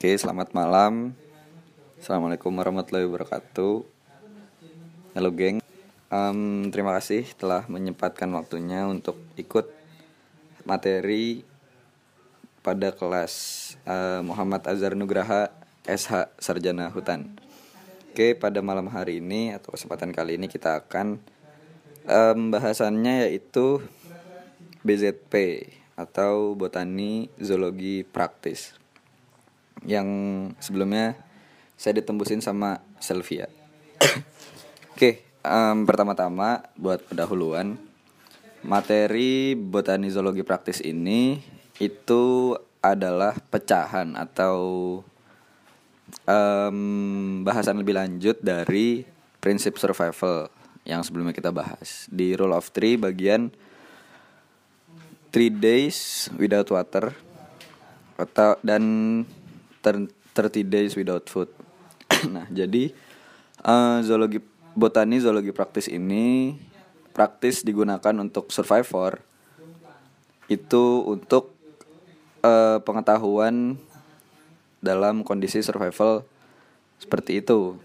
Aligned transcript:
Oke, 0.00 0.16
selamat 0.16 0.56
malam. 0.56 1.12
Assalamualaikum 2.00 2.48
warahmatullahi 2.56 3.04
wabarakatuh. 3.04 3.84
Halo, 5.12 5.28
geng. 5.36 5.60
Em, 6.08 6.40
terima 6.72 6.96
kasih 6.96 7.28
telah 7.36 7.68
menyempatkan 7.68 8.32
waktunya 8.32 8.88
untuk 8.88 9.20
ikut 9.36 9.68
materi 10.64 11.44
pada 12.64 12.96
kelas 12.96 13.32
eh, 13.84 14.24
Muhammad 14.24 14.64
Azhar 14.72 14.96
Nugraha 14.96 15.52
SH 15.84 16.32
Sarjana 16.40 16.88
Hutan. 16.88 17.36
Oke, 18.08 18.32
pada 18.40 18.64
malam 18.64 18.88
hari 18.88 19.20
ini 19.20 19.52
atau 19.52 19.76
kesempatan 19.76 20.16
kali 20.16 20.40
ini 20.40 20.48
kita 20.48 20.80
akan 20.80 21.20
em, 22.08 22.40
bahasannya 22.48 23.28
yaitu 23.28 23.84
BZP 24.80 25.60
atau 25.92 26.56
Botani 26.56 27.28
Zoologi 27.36 28.00
Praktis 28.00 28.79
yang 29.84 30.08
sebelumnya 30.60 31.16
saya 31.80 31.96
ditembusin 32.00 32.44
sama 32.44 32.80
Selvia. 33.00 33.48
Oke, 34.94 35.24
em, 35.40 35.78
pertama-tama 35.88 36.64
buat 36.76 37.00
pendahuluan 37.08 37.80
materi 38.60 39.56
botani 39.56 40.12
zoologi 40.12 40.44
praktis 40.44 40.84
ini 40.84 41.40
itu 41.80 42.52
adalah 42.84 43.32
pecahan 43.48 44.12
atau 44.16 44.58
em, 46.28 47.40
bahasan 47.40 47.80
lebih 47.80 47.96
lanjut 47.96 48.36
dari 48.44 49.04
prinsip 49.40 49.80
survival 49.80 50.52
yang 50.84 51.00
sebelumnya 51.00 51.32
kita 51.32 51.52
bahas 51.52 52.08
di 52.12 52.36
rule 52.36 52.56
of 52.56 52.68
three 52.72 52.96
bagian 53.00 53.52
three 55.32 55.52
days 55.52 56.28
without 56.36 56.68
water 56.68 57.12
atau 58.20 58.60
dan 58.60 58.84
30 59.82 60.64
days 60.64 60.94
without 60.94 61.26
food. 61.26 61.48
nah, 62.34 62.46
jadi 62.52 62.92
eh, 63.64 63.98
zoologi 64.04 64.40
botani 64.76 65.18
zoologi 65.18 65.50
praktis 65.50 65.90
ini 65.90 66.54
praktis 67.10 67.66
digunakan 67.66 68.14
untuk 68.22 68.54
survivor 68.54 69.18
itu 70.50 71.04
untuk 71.06 71.54
eh, 72.42 72.78
pengetahuan 72.82 73.78
dalam 74.80 75.22
kondisi 75.22 75.60
survival 75.60 76.24
seperti 76.98 77.44
itu. 77.44 77.76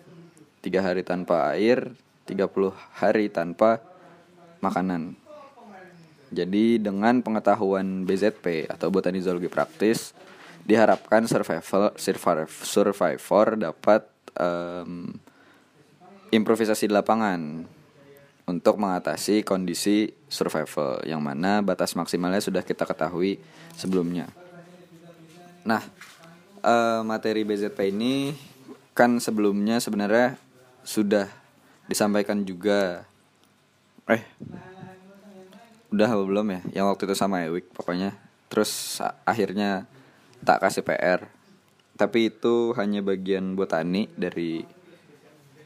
Tiga 0.63 0.81
hari 0.81 1.05
tanpa 1.05 1.53
air, 1.53 1.93
30 2.25 2.73
hari 2.97 3.29
tanpa 3.29 3.85
makanan. 4.65 5.13
Jadi 6.33 6.81
dengan 6.81 7.21
pengetahuan 7.21 8.03
BZP 8.09 8.65
atau 8.65 8.89
botani 8.89 9.21
zoologi 9.21 9.45
praktis 9.45 10.17
diharapkan 10.65 11.29
survival 11.29 11.93
survivor, 11.95 12.49
survivor 12.49 13.45
dapat 13.53 14.01
em, 14.35 15.13
improvisasi 16.33 16.89
di 16.89 16.93
lapangan 16.93 17.63
untuk 18.45 18.77
mengatasi 18.77 19.41
kondisi 19.41 20.09
survival 20.29 21.01
yang 21.05 21.21
mana 21.21 21.61
batas 21.61 21.97
maksimalnya 21.97 22.41
sudah 22.41 22.61
kita 22.61 22.85
ketahui 22.85 23.41
sebelumnya. 23.73 24.29
Nah, 25.65 25.81
eh, 26.61 27.01
materi 27.01 27.41
BZP 27.41 27.89
ini 27.89 28.33
kan 28.93 29.17
sebelumnya 29.17 29.81
sebenarnya 29.81 30.37
sudah 30.85 31.25
disampaikan 31.89 32.45
juga. 32.45 33.05
Eh, 34.05 34.21
udah 35.89 36.09
belum 36.13 36.45
ya? 36.53 36.61
Yang 36.81 36.85
waktu 36.93 37.03
itu 37.09 37.15
sama 37.17 37.41
Ewik 37.49 37.73
pokoknya. 37.73 38.13
Terus 38.45 39.01
akhirnya 39.25 39.89
tak 40.45 40.61
kasih 40.61 40.85
PR. 40.85 41.25
Tapi 41.97 42.29
itu 42.29 42.71
hanya 42.77 43.01
bagian 43.01 43.57
botani 43.57 44.05
dari 44.13 44.61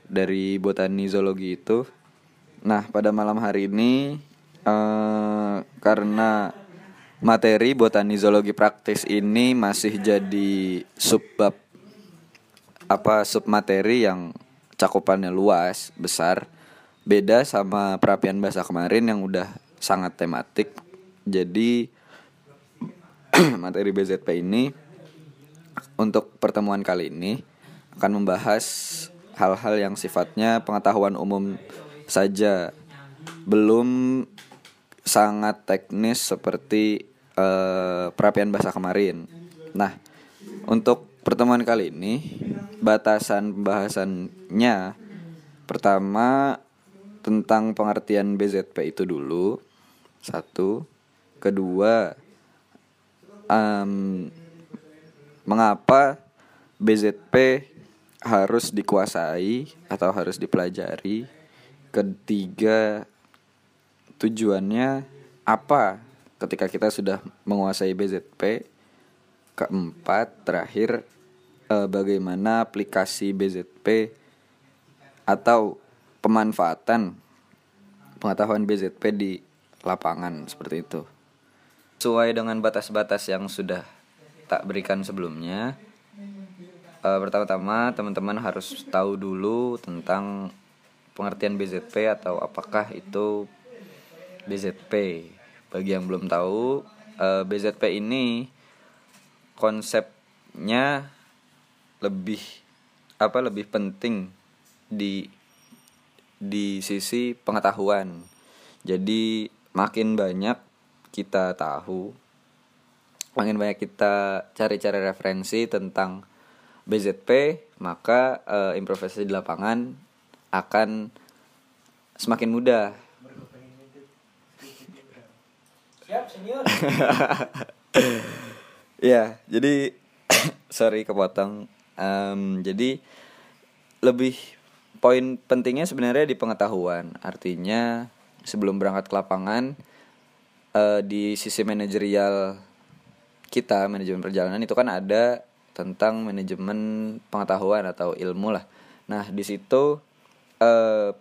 dari 0.07 0.55
botani 0.57 1.05
zoologi 1.11 1.59
itu. 1.59 1.83
Nah, 2.63 2.87
pada 2.89 3.11
malam 3.11 3.37
hari 3.43 3.67
ini 3.67 4.17
eh 4.63 5.57
karena 5.83 6.55
materi 7.19 7.75
botani 7.75 8.15
zoologi 8.15 8.55
praktis 8.55 9.03
ini 9.03 9.51
masih 9.51 9.99
jadi 9.99 10.83
subbab 10.95 11.55
apa 12.89 13.21
submateri 13.27 14.07
yang 14.07 14.33
cakupannya 14.79 15.29
luas, 15.29 15.91
besar. 15.99 16.47
Beda 17.03 17.43
sama 17.43 17.99
perapian 17.99 18.39
bahasa 18.39 18.63
kemarin 18.63 19.11
yang 19.11 19.19
udah 19.21 19.49
sangat 19.81 20.15
tematik. 20.19 20.71
Jadi 21.25 21.89
materi 23.63 23.95
BZP 23.95 24.43
ini 24.43 24.67
untuk 25.95 26.35
pertemuan 26.43 26.83
kali 26.83 27.07
ini 27.07 27.39
akan 27.95 28.19
membahas 28.19 28.65
hal-hal 29.39 29.75
yang 29.79 29.95
sifatnya 29.95 30.63
pengetahuan 30.67 31.15
umum 31.15 31.55
saja, 32.03 32.75
belum 33.47 34.23
sangat 35.07 35.63
teknis 35.63 36.19
seperti 36.19 37.07
eh, 37.39 38.07
perapian 38.11 38.51
bahasa 38.51 38.75
kemarin. 38.75 39.27
Nah, 39.71 39.95
untuk 40.67 41.07
pertemuan 41.23 41.63
kali 41.63 41.95
ini 41.95 42.19
batasan 42.83 43.55
pembahasannya 43.55 44.75
pertama 45.63 46.59
tentang 47.23 47.71
pengertian 47.71 48.35
BZP 48.35 48.91
itu 48.91 49.07
dulu. 49.07 49.63
Satu, 50.19 50.83
kedua 51.39 52.19
em, 53.49 54.29
mengapa 55.43 56.21
BZP 56.77 57.65
harus 58.21 58.71
dikuasai 58.71 59.73
atau 59.89 60.13
harus 60.13 60.37
dipelajari. 60.37 61.25
Ketiga, 61.89 63.09
tujuannya 64.21 65.03
apa 65.41 65.97
ketika 66.37 66.69
kita 66.69 66.87
sudah 66.93 67.17
menguasai 67.43 67.91
BZP. 67.97 68.69
Keempat, 69.59 70.47
terakhir 70.47 71.03
eh, 71.67 71.87
bagaimana 71.91 72.63
aplikasi 72.63 73.35
BZP 73.35 74.15
atau 75.27 75.75
pemanfaatan 76.23 77.11
pengetahuan 78.23 78.63
BZP 78.63 79.03
di 79.11 79.31
lapangan 79.83 80.47
seperti 80.47 80.75
itu. 80.79 81.01
Sesuai 81.99 82.31
dengan 82.31 82.55
batas-batas 82.63 83.27
yang 83.27 83.51
sudah 83.51 83.83
tak 84.47 84.63
berikan 84.63 85.03
sebelumnya. 85.03 85.75
Eh, 87.03 87.19
pertama-tama 87.19 87.91
teman-teman 87.91 88.39
harus 88.39 88.87
tahu 88.87 89.19
dulu 89.19 89.75
tentang 89.75 90.47
pengertian 91.11 91.59
BZP 91.59 92.07
atau 92.07 92.39
apakah 92.39 92.87
itu 92.95 93.51
BZP. 94.47 95.27
Bagi 95.75 95.91
yang 95.91 96.07
belum 96.07 96.31
tahu, 96.31 96.87
eh, 97.19 97.43
BZP 97.43 97.99
ini 97.99 98.47
konsepnya 99.59 101.11
lebih 101.99 102.39
apa 103.19 103.43
lebih 103.43 103.67
penting 103.67 104.31
di 104.87 105.27
di 106.39 106.79
sisi 106.79 107.35
pengetahuan. 107.35 108.23
Jadi 108.87 109.51
makin 109.75 110.15
banyak 110.15 110.68
kita 111.09 111.57
tahu 111.57 112.13
makin 113.37 113.55
banyak 113.55 113.77
kita 113.79 114.45
cari-cari 114.57 114.99
referensi 114.99 115.69
tentang 115.69 116.25
BZP, 116.89 117.61
maka 117.79 118.41
eh, 118.43 118.73
improvisasi 118.81 119.29
di 119.29 119.33
lapangan 119.33 119.93
akan 120.49 121.13
semakin 122.17 122.49
mudah. 122.49 122.85
Siap, 126.09 126.25
senior. 126.25 126.63
Ya, 128.99 129.39
jadi 129.47 129.95
sorry 130.67 131.07
kepotong. 131.07 131.71
Em, 131.95 132.59
jadi 132.63 132.99
lebih 134.03 134.35
poin 134.99 135.39
pentingnya 135.39 135.87
sebenarnya 135.87 136.27
di 136.27 136.35
pengetahuan. 136.35 137.15
Artinya 137.23 138.11
sebelum 138.43 138.75
berangkat 138.75 139.07
ke 139.07 139.15
lapangan 139.15 139.79
eh, 140.73 141.01
di 141.05 141.33
sisi 141.33 141.61
manajerial 141.65 142.57
kita 143.49 143.89
manajemen 143.89 144.21
perjalanan 144.21 144.61
itu 144.61 144.77
kan 144.77 144.87
ada 144.89 145.41
tentang 145.73 146.21
manajemen 146.21 146.79
pengetahuan 147.33 147.87
atau 147.87 148.13
ilmu 148.13 148.53
lah. 148.53 148.65
Nah 149.09 149.25
di 149.31 149.41
situ 149.41 149.97
eh, 150.61 151.11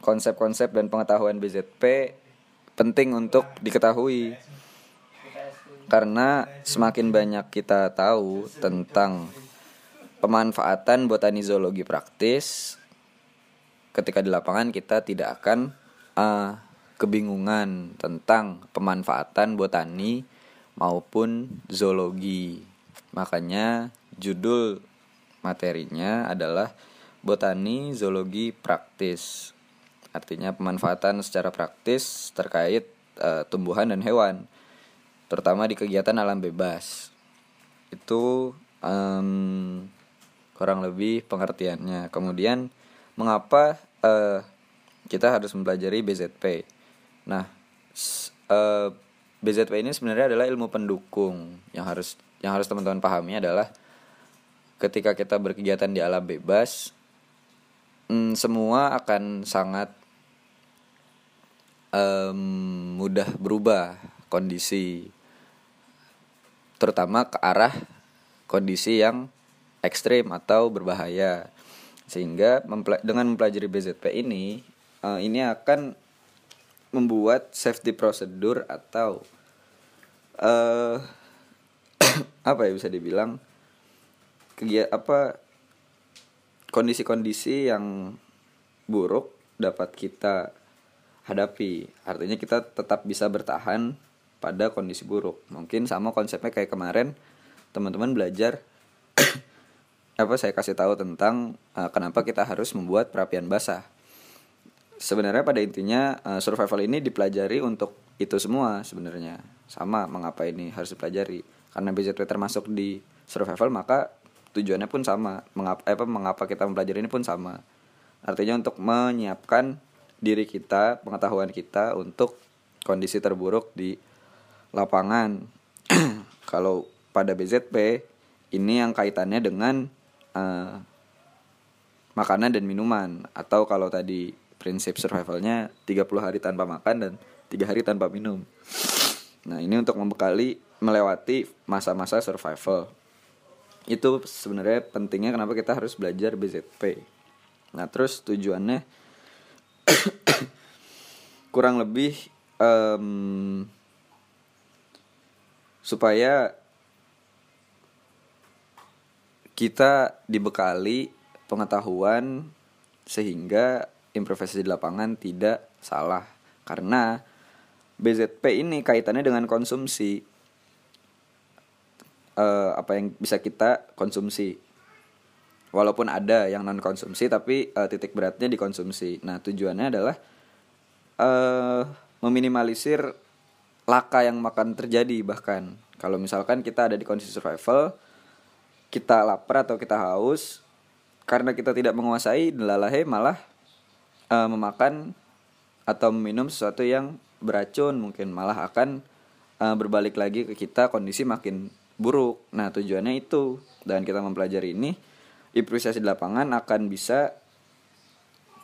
konsep-konsep 0.00 0.72
dan 0.72 0.88
pengetahuan 0.88 1.38
BZP 1.38 2.14
penting 2.72 3.12
untuk 3.12 3.46
diketahui 3.60 4.34
karena 5.92 6.48
semakin 6.64 7.12
banyak 7.12 7.46
kita 7.52 7.92
tahu 7.92 8.48
tentang 8.58 9.28
pemanfaatan 10.24 11.04
botani 11.04 11.44
zoologi 11.44 11.84
praktis 11.84 12.78
ketika 13.92 14.24
di 14.24 14.32
lapangan 14.32 14.72
kita 14.72 15.04
tidak 15.04 15.42
akan 15.42 15.76
eh, 16.16 16.71
kebingungan 17.02 17.98
tentang 17.98 18.62
pemanfaatan 18.70 19.58
botani 19.58 20.22
maupun 20.78 21.50
zoologi. 21.66 22.62
Makanya 23.10 23.90
judul 24.14 24.78
materinya 25.42 26.30
adalah 26.30 26.70
botani 27.26 27.90
zoologi 27.90 28.54
praktis. 28.54 29.50
Artinya 30.14 30.54
pemanfaatan 30.54 31.26
secara 31.26 31.50
praktis 31.50 32.30
terkait 32.38 32.86
uh, 33.18 33.42
tumbuhan 33.50 33.90
dan 33.90 33.98
hewan, 34.06 34.46
terutama 35.26 35.66
di 35.66 35.74
kegiatan 35.74 36.14
alam 36.14 36.38
bebas. 36.38 37.10
Itu 37.90 38.54
um, 38.78 39.88
kurang 40.54 40.86
lebih 40.86 41.26
pengertiannya. 41.26 42.12
Kemudian 42.14 42.70
mengapa 43.18 43.80
uh, 44.06 44.46
kita 45.10 45.34
harus 45.34 45.50
mempelajari 45.56 46.04
BZP? 46.04 46.62
Nah, 47.26 47.46
uh, 48.50 48.88
BZP 49.42 49.82
ini 49.82 49.90
sebenarnya 49.90 50.34
adalah 50.34 50.46
ilmu 50.46 50.70
pendukung. 50.70 51.58
Yang 51.74 51.86
harus 51.86 52.08
yang 52.42 52.52
harus 52.54 52.66
teman-teman 52.66 53.02
pahami 53.02 53.38
adalah 53.38 53.70
ketika 54.82 55.14
kita 55.14 55.38
berkegiatan 55.38 55.86
di 55.86 56.02
alam 56.02 56.26
bebas 56.26 56.90
hmm, 58.10 58.34
semua 58.34 58.98
akan 58.98 59.46
sangat 59.46 59.94
um, 61.94 62.98
mudah 62.98 63.30
berubah 63.38 63.94
kondisi 64.26 65.06
terutama 66.82 67.30
ke 67.30 67.38
arah 67.38 67.70
kondisi 68.50 68.98
yang 68.98 69.30
ekstrim 69.86 70.34
atau 70.34 70.66
berbahaya. 70.68 71.46
Sehingga 72.10 72.60
dengan 73.06 73.32
mempelajari 73.32 73.70
BZP 73.70 74.20
ini 74.20 74.60
uh, 75.00 75.22
ini 75.22 75.46
akan 75.46 75.94
membuat 76.92 77.56
safety 77.56 77.96
prosedur 77.96 78.68
atau 78.68 79.24
uh, 80.38 81.00
apa 82.50 82.60
ya 82.68 82.72
bisa 82.76 82.92
dibilang 82.92 83.40
kegiatan 84.54 84.92
apa 84.92 85.40
kondisi-kondisi 86.72 87.68
yang 87.72 88.16
buruk 88.88 89.32
dapat 89.60 89.92
kita 89.96 90.52
hadapi. 91.28 91.88
Artinya 92.08 92.36
kita 92.36 92.64
tetap 92.64 93.04
bisa 93.08 93.28
bertahan 93.28 93.94
pada 94.42 94.74
kondisi 94.74 95.06
buruk. 95.06 95.38
Mungkin 95.52 95.86
sama 95.86 96.10
konsepnya 96.10 96.50
kayak 96.50 96.72
kemarin 96.72 97.14
teman-teman 97.70 98.12
belajar 98.12 98.60
apa 100.22 100.34
saya 100.36 100.52
kasih 100.52 100.76
tahu 100.76 100.92
tentang 100.98 101.56
uh, 101.72 101.88
kenapa 101.88 102.24
kita 102.26 102.44
harus 102.44 102.76
membuat 102.76 103.14
perapian 103.14 103.48
basah 103.48 103.86
sebenarnya 105.02 105.42
pada 105.42 105.58
intinya 105.58 106.14
uh, 106.22 106.38
survival 106.38 106.86
ini 106.86 107.02
dipelajari 107.02 107.58
untuk 107.58 107.98
itu 108.22 108.38
semua 108.38 108.86
sebenarnya. 108.86 109.42
Sama 109.66 110.06
mengapa 110.06 110.46
ini 110.46 110.70
harus 110.70 110.94
dipelajari. 110.94 111.42
Karena 111.74 111.90
BZP 111.90 112.22
termasuk 112.22 112.70
di 112.70 113.02
survival 113.26 113.74
maka 113.74 114.14
tujuannya 114.54 114.86
pun 114.86 115.02
sama. 115.02 115.42
Mengapa 115.58 115.82
apa 115.82 116.04
mengapa 116.06 116.42
kita 116.46 116.62
mempelajari 116.70 117.02
ini 117.02 117.10
pun 117.10 117.26
sama. 117.26 117.58
Artinya 118.22 118.62
untuk 118.62 118.78
menyiapkan 118.78 119.82
diri 120.22 120.46
kita 120.46 121.02
pengetahuan 121.02 121.50
kita 121.50 121.98
untuk 121.98 122.38
kondisi 122.86 123.18
terburuk 123.18 123.74
di 123.74 123.98
lapangan. 124.70 125.42
Kalau 126.52 126.86
pada 127.10 127.34
BZP 127.34 128.06
ini 128.54 128.78
yang 128.78 128.94
kaitannya 128.94 129.42
dengan 129.42 129.90
uh, 130.38 130.78
makanan 132.14 132.54
dan 132.54 132.64
minuman. 132.68 133.24
Atau 133.32 133.64
kalau 133.64 133.88
tadi 133.88 134.41
prinsip 134.62 134.94
survivalnya 134.94 135.74
30 135.90 136.06
hari 136.22 136.38
tanpa 136.38 136.62
makan 136.62 136.96
dan 137.02 137.12
tiga 137.50 137.66
hari 137.66 137.82
tanpa 137.82 138.06
minum. 138.06 138.46
Nah 139.42 139.58
ini 139.58 139.74
untuk 139.74 139.98
membekali 139.98 140.62
melewati 140.78 141.50
masa-masa 141.66 142.22
survival. 142.22 142.86
Itu 143.90 144.22
sebenarnya 144.22 144.86
pentingnya 144.86 145.34
kenapa 145.34 145.58
kita 145.58 145.74
harus 145.74 145.98
belajar 145.98 146.38
BZP. 146.38 147.02
Nah 147.74 147.90
terus 147.90 148.22
tujuannya 148.22 148.86
kurang 151.54 151.82
lebih 151.82 152.14
um, 152.62 153.66
supaya 155.82 156.54
kita 159.58 160.22
dibekali 160.30 161.10
pengetahuan 161.50 162.48
sehingga 163.04 163.91
improvisasi 164.12 164.64
di 164.64 164.70
lapangan 164.70 165.16
tidak 165.16 165.68
salah. 165.80 166.24
Karena 166.64 167.20
BZP 167.98 168.62
ini 168.64 168.80
kaitannya 168.80 169.24
dengan 169.24 169.44
konsumsi. 169.48 170.24
Uh, 172.32 172.72
apa 172.76 172.96
yang 172.96 173.12
bisa 173.20 173.40
kita 173.40 173.84
konsumsi. 173.92 174.56
Walaupun 175.72 176.08
ada 176.08 176.48
yang 176.48 176.64
non 176.64 176.80
konsumsi 176.80 177.28
tapi 177.32 177.72
uh, 177.72 177.88
titik 177.88 178.12
beratnya 178.12 178.48
dikonsumsi. 178.48 179.24
Nah 179.24 179.40
tujuannya 179.40 179.86
adalah 179.88 180.16
uh, 181.20 181.88
meminimalisir 182.20 183.16
laka 183.88 184.24
yang 184.24 184.40
makan 184.40 184.76
terjadi 184.76 185.20
bahkan. 185.24 185.76
Kalau 185.96 186.20
misalkan 186.20 186.60
kita 186.60 186.92
ada 186.92 186.96
di 186.96 187.04
kondisi 187.04 187.32
survival 187.32 187.96
kita 188.92 189.24
lapar 189.24 189.64
atau 189.64 189.80
kita 189.80 189.96
haus 189.96 190.60
karena 191.24 191.56
kita 191.56 191.72
tidak 191.72 191.96
menguasai 191.96 192.52
delalahe 192.52 193.08
malah 193.08 193.40
uh, 194.32 194.48
memakan 194.48 195.12
atau 195.84 196.08
meminum 196.08 196.48
sesuatu 196.48 196.80
yang 196.80 197.20
beracun 197.44 198.00
mungkin. 198.00 198.32
Malah 198.32 198.64
akan 198.72 199.04
uh, 199.60 199.76
berbalik 199.76 200.16
lagi 200.16 200.48
ke 200.48 200.56
kita 200.56 200.88
kondisi 200.88 201.28
makin 201.28 201.68
buruk. 202.00 202.40
Nah 202.56 202.72
tujuannya 202.72 203.20
itu. 203.20 203.60
Dan 203.84 204.06
kita 204.06 204.24
mempelajari 204.24 204.72
ini 204.72 204.94
improvisasi 205.52 206.00
di 206.00 206.08
lapangan 206.08 206.54
akan 206.56 206.80
bisa 206.88 207.34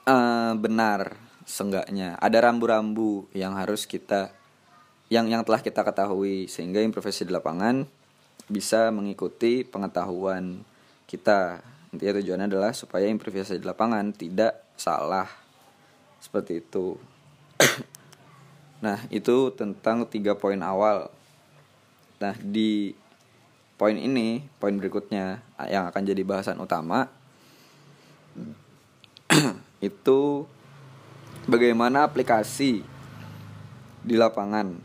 uh, 0.09 0.55
benar 0.57 1.19
senggaknya. 1.45 2.17
Ada 2.17 2.49
rambu-rambu 2.49 3.29
yang 3.37 3.59
harus 3.59 3.85
kita 3.85 4.33
yang 5.13 5.29
yang 5.29 5.45
telah 5.45 5.61
kita 5.61 5.85
ketahui. 5.85 6.49
Sehingga 6.49 6.81
improvisasi 6.81 7.29
di 7.29 7.35
lapangan 7.35 7.85
bisa 8.49 8.89
mengikuti 8.95 9.67
pengetahuan 9.67 10.65
kita. 11.05 11.61
Intinya 11.89 12.21
tujuannya 12.21 12.47
adalah 12.53 12.73
supaya 12.77 13.09
improvisasi 13.09 13.61
di 13.61 13.67
lapangan 13.67 14.13
tidak 14.13 14.77
salah 14.77 15.48
seperti 16.19 16.63
itu 16.63 16.99
nah 18.85 19.03
itu 19.11 19.51
tentang 19.55 20.07
tiga 20.07 20.39
poin 20.39 20.59
awal 20.63 21.11
nah 22.19 22.35
di 22.39 22.95
poin 23.79 23.95
ini 23.95 24.43
poin 24.59 24.75
berikutnya 24.75 25.39
yang 25.71 25.87
akan 25.91 26.03
jadi 26.03 26.23
bahasan 26.27 26.59
utama 26.59 27.07
itu 29.79 30.49
bagaimana 31.47 32.05
aplikasi 32.05 32.83
di 34.05 34.15
lapangan 34.19 34.77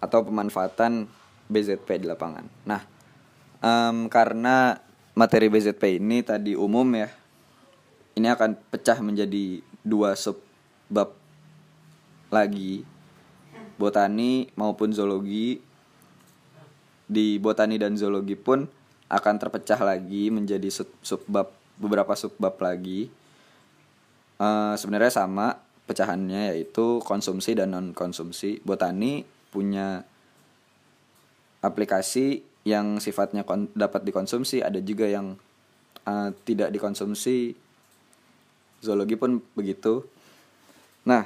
atau 0.00 0.20
pemanfaatan 0.22 1.08
BZP 1.46 2.02
di 2.02 2.06
lapangan. 2.06 2.44
Nah, 2.66 2.82
um, 3.62 4.06
karena 4.10 4.78
materi 5.16 5.50
BZP 5.50 5.98
ini 5.98 6.22
tadi 6.22 6.52
umum 6.58 6.86
ya, 6.94 7.08
ini 8.18 8.26
akan 8.30 8.58
pecah 8.70 8.98
menjadi 9.02 9.62
dua 9.86 10.14
sub 10.18 10.45
bab 10.90 11.14
lagi. 12.30 12.82
Botani 13.76 14.48
maupun 14.56 14.90
zoologi. 14.90 15.60
Di 17.06 17.38
botani 17.38 17.78
dan 17.78 17.94
zoologi 17.94 18.34
pun 18.34 18.66
akan 19.06 19.34
terpecah 19.38 19.78
lagi 19.78 20.34
menjadi 20.34 20.66
sub, 20.66 20.90
sub 20.98 21.22
bab 21.30 21.54
beberapa 21.78 22.16
sub 22.18 22.34
bab 22.40 22.58
lagi. 22.58 23.06
Uh, 24.36 24.74
sebenarnya 24.74 25.12
sama 25.14 25.62
pecahannya 25.86 26.52
yaitu 26.52 26.98
konsumsi 27.06 27.54
dan 27.54 27.72
non 27.72 27.94
konsumsi 27.94 28.58
botani 28.66 29.24
punya 29.54 30.04
aplikasi 31.62 32.42
yang 32.66 32.98
sifatnya 32.98 33.46
dapat 33.78 34.02
dikonsumsi. 34.02 34.66
Ada 34.66 34.82
juga 34.82 35.06
yang 35.06 35.38
uh, 36.02 36.34
tidak 36.42 36.74
dikonsumsi. 36.74 37.54
Zoologi 38.82 39.14
pun 39.14 39.40
begitu 39.54 40.04
Nah, 41.06 41.22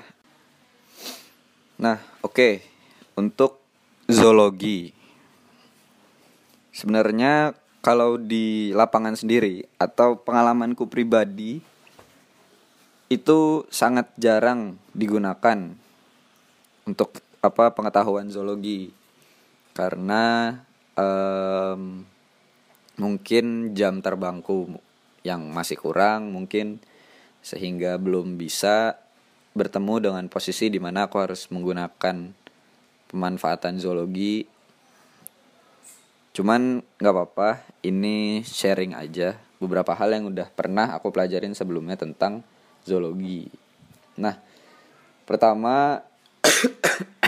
nah 1.81 1.97
oke. 2.21 2.37
Okay. 2.37 2.55
untuk 3.17 3.65
zoologi. 4.09 4.93
Sebenarnya 6.73 7.57
kalau 7.81 8.21
di 8.21 8.77
lapangan 8.77 9.17
sendiri 9.17 9.65
atau 9.81 10.21
pengalamanku 10.21 10.89
pribadi 10.89 11.65
itu 13.09 13.65
sangat 13.73 14.13
jarang 14.21 14.77
digunakan 14.93 15.73
untuk 16.85 17.17
apa 17.41 17.73
pengetahuan 17.73 18.29
zoologi. 18.29 18.93
Karena 19.73 20.55
um, 20.93 22.05
mungkin 23.01 23.73
jam 23.73 24.05
terbangku 24.05 24.77
yang 25.25 25.49
masih 25.49 25.81
kurang 25.81 26.33
mungkin 26.33 26.85
sehingga 27.41 27.97
belum 27.97 28.37
bisa 28.37 29.00
bertemu 29.51 30.11
dengan 30.11 30.25
posisi 30.31 30.71
di 30.71 30.79
mana 30.79 31.11
aku 31.11 31.19
harus 31.19 31.51
menggunakan 31.51 32.17
pemanfaatan 33.11 33.83
zoologi. 33.83 34.47
Cuman 36.31 36.79
nggak 37.03 37.15
apa-apa, 37.15 37.67
ini 37.83 38.47
sharing 38.47 38.95
aja. 38.95 39.35
Beberapa 39.59 39.93
hal 39.99 40.15
yang 40.15 40.31
udah 40.31 40.49
pernah 40.55 40.95
aku 40.95 41.11
pelajarin 41.11 41.53
sebelumnya 41.53 41.99
tentang 41.99 42.47
zoologi. 42.87 43.51
Nah, 44.17 44.39
pertama 45.27 46.01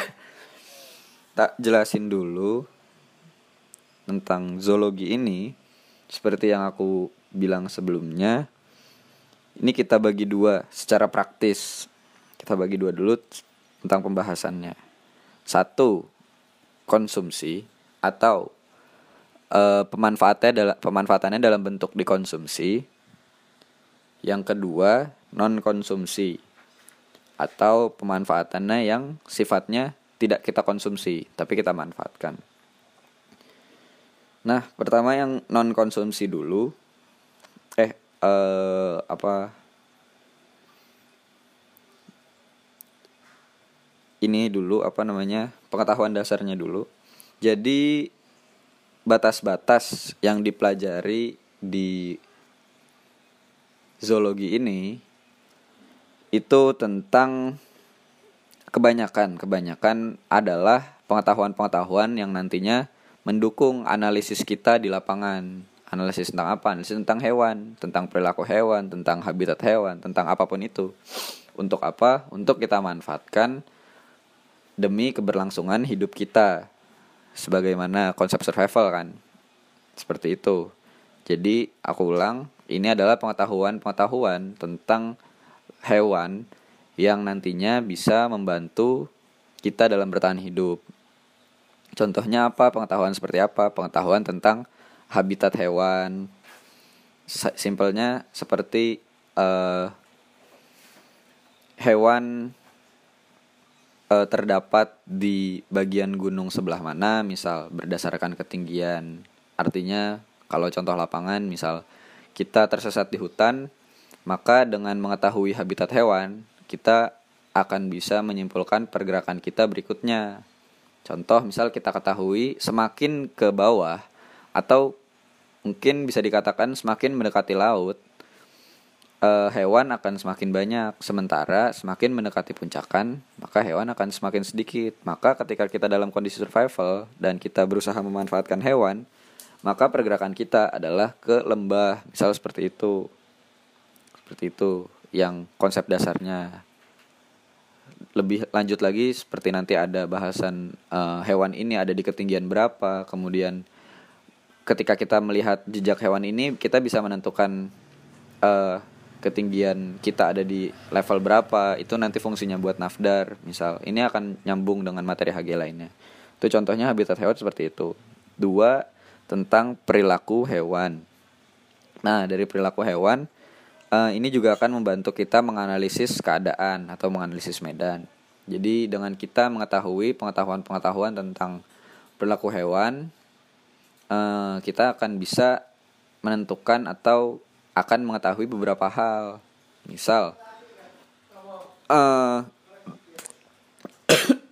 tak 1.37 1.59
jelasin 1.59 2.07
dulu 2.07 2.65
tentang 4.07 4.63
zoologi 4.63 5.13
ini. 5.13 5.53
Seperti 6.07 6.53
yang 6.53 6.69
aku 6.69 7.09
bilang 7.33 7.73
sebelumnya 7.73 8.45
ini 9.57 9.73
kita 9.73 9.97
bagi 9.97 10.29
dua 10.29 10.69
secara 10.69 11.09
praktis 11.09 11.89
kita 12.43 12.59
bagi 12.59 12.77
dua 12.77 12.91
dulu 12.91 13.15
tentang 13.87 14.03
pembahasannya 14.03 14.75
satu 15.47 16.03
konsumsi 16.91 17.63
atau 18.03 18.51
uh, 19.55 19.87
pemanfaatnya 19.87 20.51
dalam 20.51 20.77
pemanfaatannya 20.83 21.39
dalam 21.39 21.63
bentuk 21.63 21.95
dikonsumsi 21.95 22.83
yang 24.27 24.43
kedua 24.43 25.15
non 25.33 25.63
konsumsi 25.63 26.37
atau 27.39 27.95
pemanfaatannya 27.95 28.79
yang 28.87 29.23
sifatnya 29.25 29.95
tidak 30.19 30.43
kita 30.43 30.63
konsumsi 30.67 31.27
tapi 31.35 31.59
kita 31.59 31.71
manfaatkan 31.71 32.39
Nah, 34.43 34.67
pertama 34.75 35.15
yang 35.15 35.39
non 35.47 35.71
konsumsi 35.71 36.27
dulu. 36.27 36.75
Eh, 37.79 37.95
eh 37.95 38.95
apa? 39.07 39.55
Ini 44.23 44.55
dulu 44.55 44.87
apa 44.87 45.03
namanya? 45.03 45.51
Pengetahuan 45.67 46.15
dasarnya 46.15 46.55
dulu. 46.55 46.87
Jadi 47.43 48.07
batas-batas 49.03 50.15
yang 50.23 50.47
dipelajari 50.47 51.35
di 51.59 52.15
zoologi 53.99 54.55
ini 54.55 54.99
itu 56.31 56.63
tentang 56.79 57.59
kebanyakan 58.71 59.43
kebanyakan 59.43 60.23
adalah 60.31 60.95
pengetahuan-pengetahuan 61.11 62.15
yang 62.15 62.31
nantinya 62.31 62.87
mendukung 63.27 63.85
analisis 63.91 64.47
kita 64.47 64.79
di 64.79 64.87
lapangan. 64.87 65.67
Analisis 65.93 66.33
tentang 66.33 66.57
apa? 66.57 66.73
Analisis 66.73 66.97
tentang 66.97 67.21
hewan, 67.21 67.77
tentang 67.77 68.09
perilaku 68.09 68.49
hewan, 68.49 68.89
tentang 68.89 69.21
habitat 69.21 69.61
hewan, 69.61 70.01
tentang 70.01 70.25
apa 70.25 70.49
pun 70.49 70.63
itu. 70.65 70.95
Untuk 71.53 71.85
apa? 71.85 72.25
Untuk 72.33 72.63
kita 72.65 72.81
manfaatkan 72.81 73.61
demi 74.77 75.13
keberlangsungan 75.13 75.85
hidup 75.85 76.13
kita. 76.17 76.69
Sebagaimana 77.33 78.13
konsep 78.13 78.45
survival 78.45 78.93
kan. 78.93 79.09
Seperti 79.97 80.37
itu. 80.37 80.69
Jadi 81.23 81.71
aku 81.81 82.13
ulang, 82.13 82.51
ini 82.67 82.93
adalah 82.93 83.17
pengetahuan-pengetahuan 83.17 84.59
tentang 84.59 85.15
hewan 85.87 86.45
yang 86.99 87.25
nantinya 87.25 87.81
bisa 87.81 88.29
membantu 88.29 89.09
kita 89.63 89.87
dalam 89.89 90.11
bertahan 90.11 90.43
hidup. 90.43 90.83
Contohnya 91.93 92.49
apa? 92.51 92.73
Pengetahuan 92.73 93.13
seperti 93.13 93.39
apa? 93.39 93.71
Pengetahuan 93.71 94.25
tentang 94.25 94.65
habitat 95.13 95.55
hewan. 95.57 96.27
Simpelnya 97.57 98.27
seperti 98.35 99.01
uh, 99.39 99.93
hewan 101.79 102.53
uh, 104.13 104.29
terdapat 104.29 104.93
di 105.09 105.65
bagian 105.73 106.13
gunung 106.21 106.53
sebelah 106.53 106.85
mana, 106.85 107.25
misal 107.25 107.73
berdasarkan 107.73 108.37
ketinggian. 108.37 109.25
Artinya 109.57 110.21
kalau 110.53 110.69
contoh 110.69 110.93
lapangan, 110.93 111.41
misal 111.49 111.89
kita 112.37 112.69
tersesat 112.69 113.09
di 113.09 113.17
hutan, 113.17 113.73
maka 114.29 114.69
dengan 114.69 115.01
mengetahui 115.01 115.57
habitat 115.57 115.89
hewan, 115.97 116.45
kita 116.69 117.17
akan 117.57 117.89
bisa 117.89 118.21
menyimpulkan 118.21 118.89
pergerakan 118.89 119.41
kita 119.41 119.65
berikutnya 119.65 120.45
Contoh 121.03 121.43
misal 121.43 121.75
kita 121.75 121.91
ketahui 121.91 122.55
semakin 122.63 123.27
ke 123.27 123.51
bawah 123.51 123.99
atau 124.55 124.95
mungkin 125.67 126.07
bisa 126.07 126.23
dikatakan 126.23 126.79
semakin 126.79 127.15
mendekati 127.19 127.59
laut 127.59 127.99
eh, 129.23 129.49
hewan 129.55 129.95
akan 129.95 130.19
semakin 130.19 130.51
banyak. 130.51 130.93
Sementara 130.99 131.71
semakin 131.71 132.11
mendekati 132.11 132.53
puncakan 132.53 133.23
maka 133.39 133.63
hewan 133.63 133.87
akan 133.95 134.11
semakin 134.11 134.43
sedikit. 134.43 134.99
Maka 135.07 135.39
ketika 135.39 135.71
kita 135.71 135.87
dalam 135.87 136.11
kondisi 136.11 136.43
survival 136.43 137.07
dan 137.23 137.39
kita 137.39 137.63
berusaha 137.65 137.97
memanfaatkan 138.03 138.59
hewan 138.61 139.07
maka 139.63 139.87
pergerakan 139.89 140.35
kita 140.35 140.69
adalah 140.69 141.15
ke 141.23 141.41
lembah. 141.47 142.03
Misal 142.11 142.35
seperti 142.35 142.69
itu. 142.69 143.07
Seperti 144.19 144.51
itu 144.51 144.91
yang 145.15 145.47
konsep 145.57 145.87
dasarnya. 145.87 146.67
Lebih 148.19 148.51
lanjut 148.51 148.83
lagi 148.83 149.15
seperti 149.15 149.55
nanti 149.55 149.79
ada 149.79 150.11
bahasan 150.11 150.75
uh, 150.91 151.23
hewan 151.23 151.55
ini 151.55 151.79
ada 151.79 151.95
di 151.95 152.03
ketinggian 152.03 152.51
berapa. 152.51 153.07
Kemudian 153.07 153.63
ketika 154.67 154.99
kita 154.99 155.23
melihat 155.23 155.63
jejak 155.71 156.03
hewan 156.03 156.27
ini 156.27 156.59
kita 156.59 156.83
bisa 156.83 156.99
menentukan 156.99 157.71
uh, 158.43 158.83
ketinggian 159.23 160.03
kita 160.03 160.35
ada 160.35 160.43
di 160.43 160.75
level 160.91 161.19
berapa 161.23 161.79
itu 161.79 161.95
nanti 161.95 162.19
fungsinya 162.19 162.59
buat 162.59 162.83
nafdar. 162.83 163.39
Misal 163.47 163.79
ini 163.87 164.03
akan 164.03 164.43
nyambung 164.43 164.83
dengan 164.83 165.07
materi 165.07 165.31
HG 165.31 165.55
lainnya. 165.55 165.89
Itu 166.43 166.51
contohnya 166.51 166.91
habitat 166.91 167.15
hewan 167.23 167.39
seperti 167.39 167.71
itu. 167.71 167.95
Dua 168.35 168.83
tentang 169.31 169.79
perilaku 169.87 170.43
hewan. 170.43 171.07
Nah 172.03 172.27
dari 172.27 172.43
perilaku 172.45 172.83
hewan 172.83 173.31
uh, 173.95 174.11
ini 174.11 174.33
juga 174.33 174.59
akan 174.59 174.83
membantu 174.83 175.15
kita 175.15 175.39
menganalisis 175.45 176.19
keadaan 176.19 176.91
atau 176.91 177.13
menganalisis 177.13 177.63
medan. 177.63 178.11
Jadi 178.51 178.91
dengan 178.91 179.15
kita 179.15 179.47
mengetahui 179.47 180.19
pengetahuan-pengetahuan 180.19 181.15
tentang 181.15 181.63
perilaku 182.19 182.51
hewan, 182.51 183.07
uh, 184.11 184.59
kita 184.67 184.99
akan 184.99 185.23
bisa 185.23 185.63
menentukan 186.27 186.91
atau 186.91 187.39
akan 187.73 188.01
mengetahui 188.05 188.45
beberapa 188.45 188.89
hal. 188.89 189.41
Misal, 189.89 190.37
uh, 191.91 192.47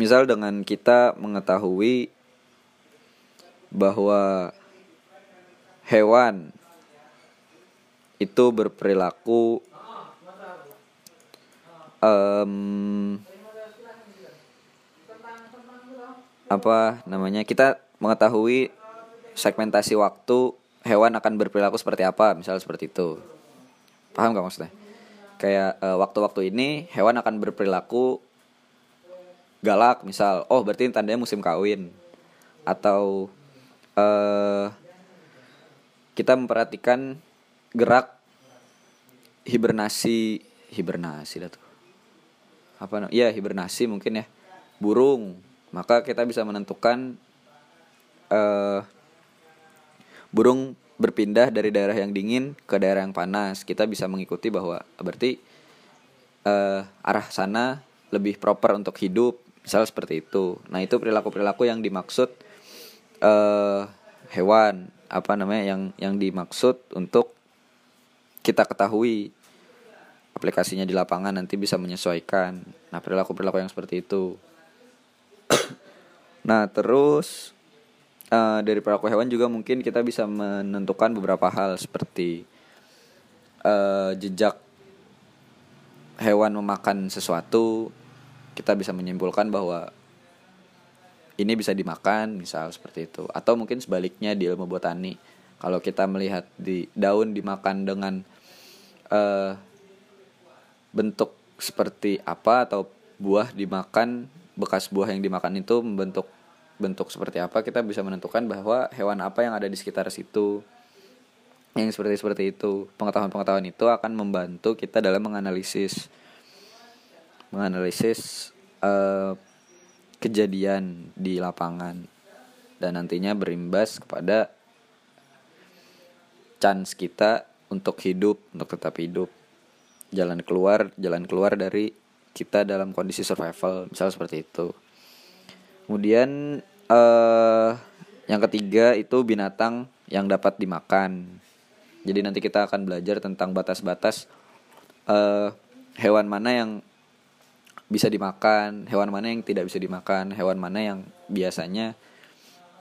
misal 0.00 0.28
dengan 0.28 0.60
kita 0.66 1.16
mengetahui 1.16 2.12
bahwa 3.72 4.52
hewan 5.88 6.52
itu 8.20 8.44
berperilaku 8.52 9.64
um, 12.04 13.16
apa 16.52 17.00
namanya 17.08 17.42
kita 17.48 17.80
mengetahui 17.96 18.68
segmentasi 19.32 19.96
waktu 19.96 20.52
hewan 20.82 21.14
akan 21.14 21.38
berperilaku 21.38 21.78
seperti 21.78 22.02
apa 22.02 22.34
misal 22.34 22.58
seperti 22.58 22.90
itu. 22.90 23.18
Paham 24.12 24.36
gak 24.36 24.44
maksudnya? 24.44 24.70
Kayak 25.40 25.80
waktu 25.80 25.98
waktu-waktu 25.98 26.40
ini 26.54 26.86
hewan 26.94 27.18
akan 27.18 27.42
berperilaku 27.42 28.22
galak 29.62 30.02
misal 30.02 30.46
oh 30.50 30.62
berarti 30.62 30.90
tandanya 30.90 31.22
musim 31.22 31.40
kawin. 31.40 31.90
Atau 32.62 33.32
uh, 33.98 34.70
kita 36.14 36.36
memperhatikan 36.38 37.18
gerak 37.72 38.14
hibernasi 39.48 40.44
hibernasi 40.70 41.36
lah 41.42 41.50
tuh. 41.50 41.64
Apa 42.78 43.08
ya 43.10 43.32
hibernasi 43.32 43.90
mungkin 43.90 44.22
ya. 44.22 44.24
Burung. 44.78 45.38
Maka 45.72 46.04
kita 46.04 46.22
bisa 46.28 46.44
menentukan 46.44 47.16
uh, 48.28 48.84
burung 50.32 50.74
berpindah 50.96 51.52
dari 51.52 51.68
daerah 51.68 51.94
yang 51.94 52.10
dingin 52.10 52.56
ke 52.66 52.80
daerah 52.80 53.04
yang 53.04 53.14
panas. 53.14 53.62
Kita 53.62 53.84
bisa 53.84 54.08
mengikuti 54.08 54.48
bahwa 54.48 54.80
berarti 54.98 55.36
uh, 56.48 56.82
arah 57.04 57.26
sana 57.28 57.84
lebih 58.12 58.36
proper 58.36 58.76
untuk 58.76 58.96
hidup 58.98 59.38
misal 59.62 59.86
seperti 59.86 60.24
itu. 60.24 60.58
Nah 60.68 60.82
itu 60.82 60.98
perilaku 60.98 61.30
perilaku 61.30 61.68
yang 61.68 61.80
dimaksud 61.80 62.28
uh, 63.22 63.86
hewan 64.34 64.90
apa 65.12 65.32
namanya 65.36 65.76
yang 65.76 65.82
yang 66.00 66.14
dimaksud 66.16 66.80
untuk 66.96 67.36
kita 68.42 68.66
ketahui 68.66 69.30
aplikasinya 70.34 70.82
di 70.82 70.96
lapangan 70.96 71.38
nanti 71.38 71.54
bisa 71.54 71.78
menyesuaikan. 71.78 72.58
Nah 72.90 72.98
perilaku 72.98 73.36
perilaku 73.36 73.62
yang 73.62 73.70
seperti 73.70 74.02
itu. 74.02 74.36
Nah 76.42 76.66
terus 76.66 77.54
uh, 78.32 78.60
dari 78.64 78.80
perilaku 78.80 79.06
hewan 79.12 79.28
juga 79.28 79.46
mungkin 79.46 79.84
kita 79.84 80.00
bisa 80.00 80.24
menentukan 80.24 81.12
beberapa 81.12 81.52
hal 81.52 81.76
seperti 81.76 82.48
uh, 83.60 84.16
jejak 84.16 84.56
hewan 86.16 86.56
memakan 86.56 87.12
sesuatu. 87.12 87.92
Kita 88.52 88.76
bisa 88.76 88.92
menyimpulkan 88.92 89.48
bahwa 89.48 89.88
ini 91.40 91.52
bisa 91.56 91.72
dimakan 91.72 92.40
misal 92.40 92.68
seperti 92.72 93.08
itu. 93.08 93.24
Atau 93.32 93.56
mungkin 93.56 93.80
sebaliknya 93.80 94.36
di 94.36 94.48
ilmu 94.48 94.68
botani. 94.68 95.16
Kalau 95.56 95.78
kita 95.78 96.04
melihat 96.10 96.44
di 96.58 96.90
daun 96.92 97.32
dimakan 97.32 97.86
dengan 97.86 98.14
uh, 99.08 99.54
bentuk 100.90 101.32
seperti 101.56 102.18
apa 102.26 102.66
atau 102.66 102.90
buah 103.22 103.54
dimakan 103.54 104.26
bekas 104.58 104.90
buah 104.90 105.14
yang 105.14 105.22
dimakan 105.22 105.62
itu 105.62 105.78
membentuk 105.80 106.26
bentuk 106.82 107.14
seperti 107.14 107.38
apa 107.38 107.62
kita 107.62 107.78
bisa 107.86 108.02
menentukan 108.02 108.42
bahwa 108.50 108.90
hewan 108.90 109.22
apa 109.22 109.46
yang 109.46 109.54
ada 109.54 109.70
di 109.70 109.78
sekitar 109.78 110.10
situ. 110.10 110.66
Yang 111.78 111.96
seperti 111.96 112.14
seperti 112.18 112.42
itu. 112.50 112.90
Pengetahuan-pengetahuan 112.98 113.64
itu 113.64 113.86
akan 113.86 114.12
membantu 114.12 114.74
kita 114.74 114.98
dalam 114.98 115.22
menganalisis 115.22 116.10
menganalisis 117.54 118.50
uh, 118.82 119.38
kejadian 120.18 121.14
di 121.14 121.38
lapangan. 121.38 122.04
Dan 122.76 122.98
nantinya 122.98 123.32
berimbas 123.38 124.02
kepada 124.02 124.50
chance 126.58 126.98
kita 126.98 127.46
untuk 127.70 127.96
hidup 128.04 128.42
untuk 128.50 128.74
tetap 128.74 128.98
hidup. 128.98 129.30
Jalan 130.12 130.44
keluar 130.44 130.92
jalan 131.00 131.24
keluar 131.24 131.56
dari 131.56 131.94
kita 132.36 132.68
dalam 132.68 132.92
kondisi 132.92 133.24
survival 133.24 133.88
misal 133.88 134.12
seperti 134.12 134.44
itu. 134.44 134.76
Kemudian 135.86 136.60
uh, 136.92 137.70
yang 138.28 138.40
ketiga 138.48 138.92
itu 138.92 139.24
binatang 139.24 139.88
yang 140.12 140.28
dapat 140.28 140.60
dimakan. 140.60 141.40
Jadi 142.04 142.20
nanti 142.20 142.38
kita 142.42 142.68
akan 142.68 142.84
belajar 142.84 143.22
tentang 143.22 143.54
batas-batas 143.56 144.26
uh, 145.08 145.54
hewan 145.96 146.26
mana 146.28 146.50
yang 146.52 146.70
bisa 147.92 148.08
dimakan, 148.08 148.88
hewan 148.88 149.12
mana 149.12 149.32
yang 149.32 149.44
tidak 149.44 149.68
bisa 149.68 149.76
dimakan, 149.76 150.32
hewan 150.32 150.56
mana 150.56 150.80
yang 150.80 150.98
biasanya 151.28 151.92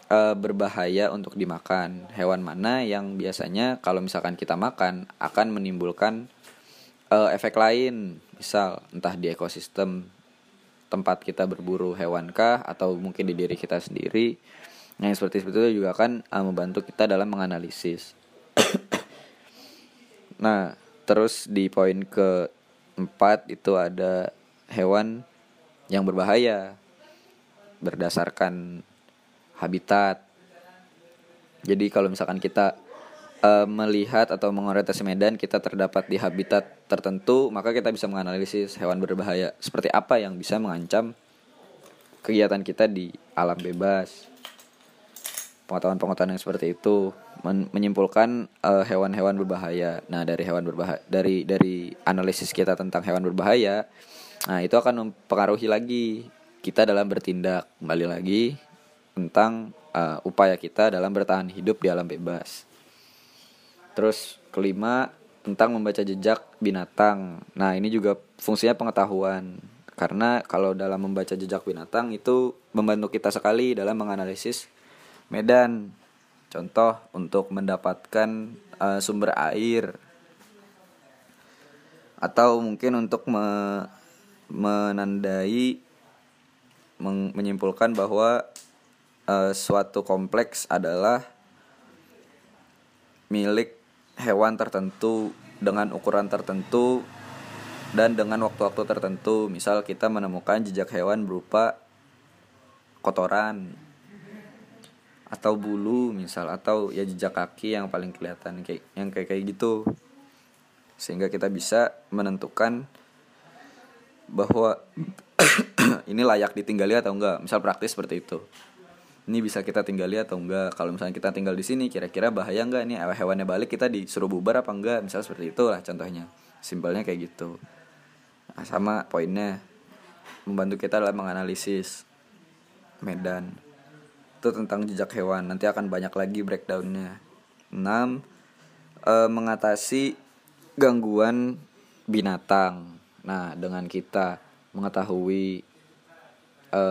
uh, 0.07 0.33
berbahaya 0.33 1.11
untuk 1.11 1.35
dimakan, 1.35 2.07
hewan 2.15 2.39
mana 2.39 2.81
yang 2.87 3.19
biasanya 3.19 3.83
kalau 3.83 3.99
misalkan 3.99 4.39
kita 4.39 4.55
makan 4.55 5.11
akan 5.19 5.47
menimbulkan 5.51 6.31
uh, 7.11 7.27
efek 7.35 7.59
lain, 7.59 8.23
misal 8.39 8.79
entah 8.95 9.13
di 9.19 9.27
ekosistem 9.29 10.07
tempat 10.91 11.23
kita 11.23 11.47
berburu 11.47 11.95
hewankah 11.95 12.59
atau 12.67 12.99
mungkin 12.99 13.31
di 13.31 13.33
diri 13.33 13.55
kita 13.55 13.79
sendiri. 13.79 14.35
Nah, 14.99 15.07
yang 15.07 15.15
seperti 15.15 15.47
itu 15.47 15.81
juga 15.81 15.95
akan 15.95 16.27
uh, 16.27 16.43
membantu 16.43 16.83
kita 16.83 17.07
dalam 17.07 17.31
menganalisis. 17.31 18.13
Nah 20.41 20.73
terus 21.05 21.45
di 21.45 21.69
poin 21.69 22.01
keempat 22.01 23.45
itu 23.45 23.77
ada 23.77 24.33
hewan 24.73 25.21
yang 25.85 26.01
berbahaya 26.01 26.73
berdasarkan 27.77 28.81
habitat. 29.61 30.25
Jadi 31.61 31.93
kalau 31.93 32.09
misalkan 32.09 32.41
kita 32.41 32.73
uh, 33.41 33.67
melihat 33.67 34.29
atau 34.29 34.53
mengorientasi 34.53 35.01
medan 35.03 35.35
kita 35.35 35.59
terdapat 35.59 36.07
di 36.07 36.17
habitat 36.17 36.65
tertentu, 36.87 37.49
maka 37.49 37.73
kita 37.75 37.89
bisa 37.89 38.05
menganalisis 38.07 38.77
hewan 38.77 39.01
berbahaya 39.01 39.53
seperti 39.57 39.89
apa 39.91 40.21
yang 40.21 40.37
bisa 40.37 40.61
mengancam 40.61 41.17
kegiatan 42.21 42.61
kita 42.61 42.85
di 42.85 43.11
alam 43.33 43.57
bebas. 43.57 44.29
Pengetahuan-pengetahuan 45.65 46.35
yang 46.35 46.41
seperti 46.41 46.75
itu 46.75 47.15
men 47.41 47.71
menyimpulkan 47.71 48.51
hewan 48.61 48.85
hewan-hewan 48.85 49.35
berbahaya. 49.39 50.03
Nah, 50.11 50.27
dari 50.27 50.43
hewan 50.45 50.67
berbahaya 50.67 51.01
dari 51.07 51.47
dari 51.47 51.95
analisis 52.05 52.51
kita 52.51 52.75
tentang 52.75 53.01
hewan 53.01 53.23
berbahaya, 53.23 53.87
nah 54.45 54.59
itu 54.59 54.75
akan 54.75 55.09
mempengaruhi 55.09 55.65
lagi 55.71 56.27
kita 56.61 56.85
dalam 56.85 57.09
bertindak 57.09 57.65
kembali 57.81 58.05
lagi 58.05 58.43
tentang 59.15 59.73
uh, 59.95 60.19
upaya 60.27 60.53
kita 60.59 60.93
dalam 60.93 61.09
bertahan 61.09 61.49
hidup 61.49 61.81
di 61.81 61.87
alam 61.89 62.05
bebas. 62.05 62.70
Terus 63.97 64.39
kelima 64.53 65.11
tentang 65.41 65.73
membaca 65.73 66.05
jejak 66.05 66.45
binatang. 66.61 67.41
Nah, 67.57 67.73
ini 67.73 67.89
juga 67.89 68.17
fungsinya 68.37 68.77
pengetahuan. 68.77 69.57
Karena 69.97 70.41
kalau 70.45 70.73
dalam 70.73 71.01
membaca 71.01 71.33
jejak 71.35 71.61
binatang 71.65 72.13
itu 72.13 72.57
membantu 72.73 73.13
kita 73.13 73.29
sekali 73.29 73.73
dalam 73.73 73.97
menganalisis 73.97 74.69
medan. 75.29 75.93
Contoh 76.51 76.99
untuk 77.15 77.47
mendapatkan 77.53 78.29
uh, 78.75 78.99
sumber 78.99 79.31
air 79.39 79.95
atau 82.21 82.61
mungkin 82.61 83.01
untuk 83.01 83.25
me 83.25 83.87
menandai 84.51 85.79
menyimpulkan 87.01 87.97
bahwa 87.97 88.45
uh, 89.25 89.55
suatu 89.57 90.05
kompleks 90.05 90.69
adalah 90.69 91.25
milik 93.31 93.80
hewan 94.19 94.59
tertentu 94.59 95.31
dengan 95.61 95.93
ukuran 95.93 96.27
tertentu 96.27 97.05
dan 97.93 98.17
dengan 98.17 98.41
waktu-waktu 98.47 98.83
tertentu. 98.87 99.47
Misal 99.47 99.85
kita 99.85 100.09
menemukan 100.09 100.65
jejak 100.65 100.89
hewan 100.91 101.23
berupa 101.23 101.77
kotoran 103.05 103.75
atau 105.31 105.55
bulu 105.55 106.11
misal 106.11 106.51
atau 106.51 106.91
ya 106.91 107.07
jejak 107.07 107.31
kaki 107.31 107.71
yang 107.71 107.87
paling 107.87 108.11
kelihatan 108.11 108.67
kayak 108.67 108.83
yang 108.97 109.13
kayak 109.13 109.31
kayak 109.31 109.43
gitu. 109.55 109.87
Sehingga 110.99 111.31
kita 111.31 111.47
bisa 111.49 111.95
menentukan 112.11 112.85
bahwa 114.27 114.79
ini 116.11 116.21
layak 116.21 116.53
ditinggali 116.53 116.99
atau 116.99 117.15
enggak. 117.15 117.41
Misal 117.41 117.63
praktis 117.63 117.95
seperti 117.95 118.21
itu 118.21 118.39
ini 119.29 119.37
bisa 119.37 119.61
kita 119.61 119.85
tinggali 119.85 120.17
atau 120.17 120.41
enggak. 120.41 120.73
Kalau 120.73 120.89
misalnya 120.89 121.13
kita 121.13 121.29
tinggal 121.29 121.53
di 121.53 121.61
sini 121.61 121.93
kira-kira 121.93 122.33
bahaya 122.33 122.65
enggak? 122.65 122.89
Nih 122.89 122.97
hewannya 122.97 123.45
balik 123.45 123.69
kita 123.69 123.85
disuruh 123.85 124.25
bubar 124.25 124.65
apa 124.65 124.73
enggak? 124.73 125.05
Misalnya 125.05 125.25
seperti 125.29 125.53
itu 125.53 125.63
lah 125.69 125.79
contohnya. 125.85 126.25
Simpelnya 126.61 127.05
kayak 127.05 127.29
gitu. 127.29 127.61
Nah, 128.57 128.65
sama 128.65 129.05
poinnya. 129.05 129.61
Membantu 130.49 130.81
kita 130.81 130.97
dalam 130.97 131.13
menganalisis 131.13 132.01
medan. 133.05 133.53
Itu 134.41 134.49
tentang 134.49 134.89
jejak 134.89 135.13
hewan. 135.13 135.53
Nanti 135.53 135.69
akan 135.69 135.85
banyak 135.85 136.13
lagi 136.17 136.41
breakdownnya. 136.41 137.21
6 137.69 137.77
e, 139.05 139.13
mengatasi 139.29 140.17
gangguan 140.81 141.61
binatang. 142.09 142.97
Nah 143.21 143.53
dengan 143.53 143.85
kita 143.85 144.41
mengetahui 144.73 145.61
e, 146.73 146.83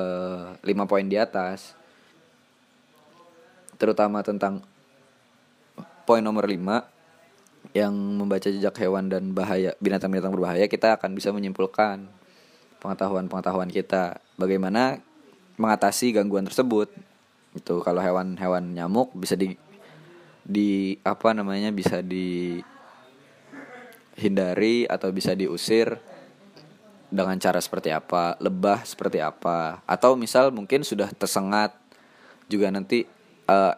lima 0.62 0.84
poin 0.86 1.06
di 1.10 1.18
atas 1.18 1.79
terutama 3.80 4.20
tentang 4.20 4.60
poin 6.04 6.20
nomor 6.20 6.44
5 6.44 7.72
yang 7.72 7.94
membaca 7.94 8.44
jejak 8.44 8.76
hewan 8.76 9.08
dan 9.08 9.32
bahaya 9.32 9.72
binatang-binatang 9.80 10.36
berbahaya 10.36 10.68
kita 10.68 11.00
akan 11.00 11.16
bisa 11.16 11.32
menyimpulkan 11.32 12.04
pengetahuan-pengetahuan 12.84 13.72
kita. 13.72 14.20
Bagaimana 14.36 15.00
mengatasi 15.60 16.16
gangguan 16.16 16.48
tersebut. 16.48 16.88
Itu 17.52 17.84
kalau 17.84 18.00
hewan-hewan 18.00 18.72
nyamuk 18.72 19.12
bisa 19.12 19.36
di 19.36 19.52
di 20.40 20.96
apa 21.04 21.36
namanya 21.36 21.68
bisa 21.70 22.00
dihindari 22.00 22.64
atau 24.88 25.12
bisa 25.12 25.36
diusir 25.36 26.00
dengan 27.10 27.36
cara 27.42 27.60
seperti 27.60 27.92
apa 27.92 28.40
lebah 28.40 28.88
seperti 28.88 29.20
apa. 29.20 29.84
Atau 29.84 30.16
misal 30.16 30.48
mungkin 30.50 30.80
sudah 30.80 31.12
tersengat 31.12 31.76
juga 32.48 32.72
nanti 32.72 33.04
uh, 33.50 33.74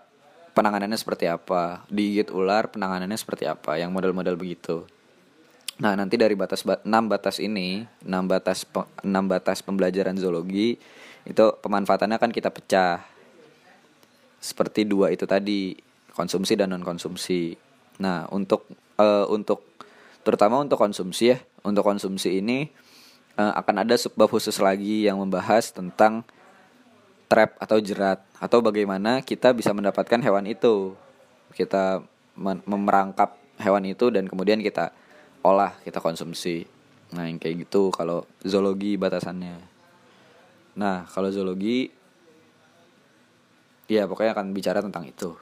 penanganannya 0.52 1.00
seperti 1.00 1.32
apa? 1.32 1.88
Digigit 1.88 2.28
ular 2.28 2.68
penanganannya 2.68 3.16
seperti 3.16 3.48
apa? 3.48 3.80
Yang 3.80 3.90
model-model 3.96 4.36
begitu. 4.36 4.84
Nah 5.80 5.96
nanti 5.96 6.20
dari 6.20 6.36
batas 6.36 6.62
6 6.62 6.84
batas 6.84 7.40
ini 7.40 7.88
6 8.04 8.12
batas 8.28 8.68
6 8.68 9.08
batas 9.08 9.64
pembelajaran 9.64 10.14
zoologi 10.20 10.76
itu 11.24 11.44
pemanfaatannya 11.64 12.20
akan 12.20 12.30
kita 12.30 12.52
pecah. 12.52 13.00
Seperti 14.42 14.84
dua 14.84 15.14
itu 15.14 15.24
tadi 15.24 15.74
konsumsi 16.12 16.52
dan 16.54 16.76
non 16.76 16.84
konsumsi 16.84 17.56
nah 18.00 18.28
untuk 18.32 18.68
uh, 19.00 19.26
untuk 19.28 19.64
terutama 20.22 20.60
untuk 20.60 20.80
konsumsi 20.80 21.34
ya 21.34 21.38
untuk 21.64 21.84
konsumsi 21.84 22.40
ini 22.40 22.68
uh, 23.36 23.52
akan 23.58 23.84
ada 23.84 23.94
subbab 23.96 24.28
khusus 24.28 24.56
lagi 24.60 25.08
yang 25.08 25.20
membahas 25.20 25.72
tentang 25.72 26.24
trap 27.32 27.56
atau 27.56 27.80
jerat 27.80 28.20
atau 28.36 28.60
bagaimana 28.60 29.24
kita 29.24 29.56
bisa 29.56 29.72
mendapatkan 29.72 30.20
hewan 30.20 30.44
itu. 30.44 30.92
Kita 31.56 32.04
memerangkap 32.68 33.40
hewan 33.56 33.88
itu 33.88 34.12
dan 34.12 34.28
kemudian 34.28 34.60
kita 34.60 34.92
olah 35.40 35.72
kita 35.80 36.04
konsumsi. 36.04 36.68
Nah 37.16 37.24
yang 37.24 37.40
kayak 37.40 37.64
gitu 37.64 37.88
kalau 37.88 38.28
zoologi 38.44 39.00
batasannya. 39.00 39.56
Nah 40.76 41.08
kalau 41.08 41.32
zoologi 41.32 41.88
ya 43.88 44.04
pokoknya 44.04 44.36
akan 44.36 44.52
bicara 44.52 44.84
tentang 44.84 45.08
itu. 45.08 45.32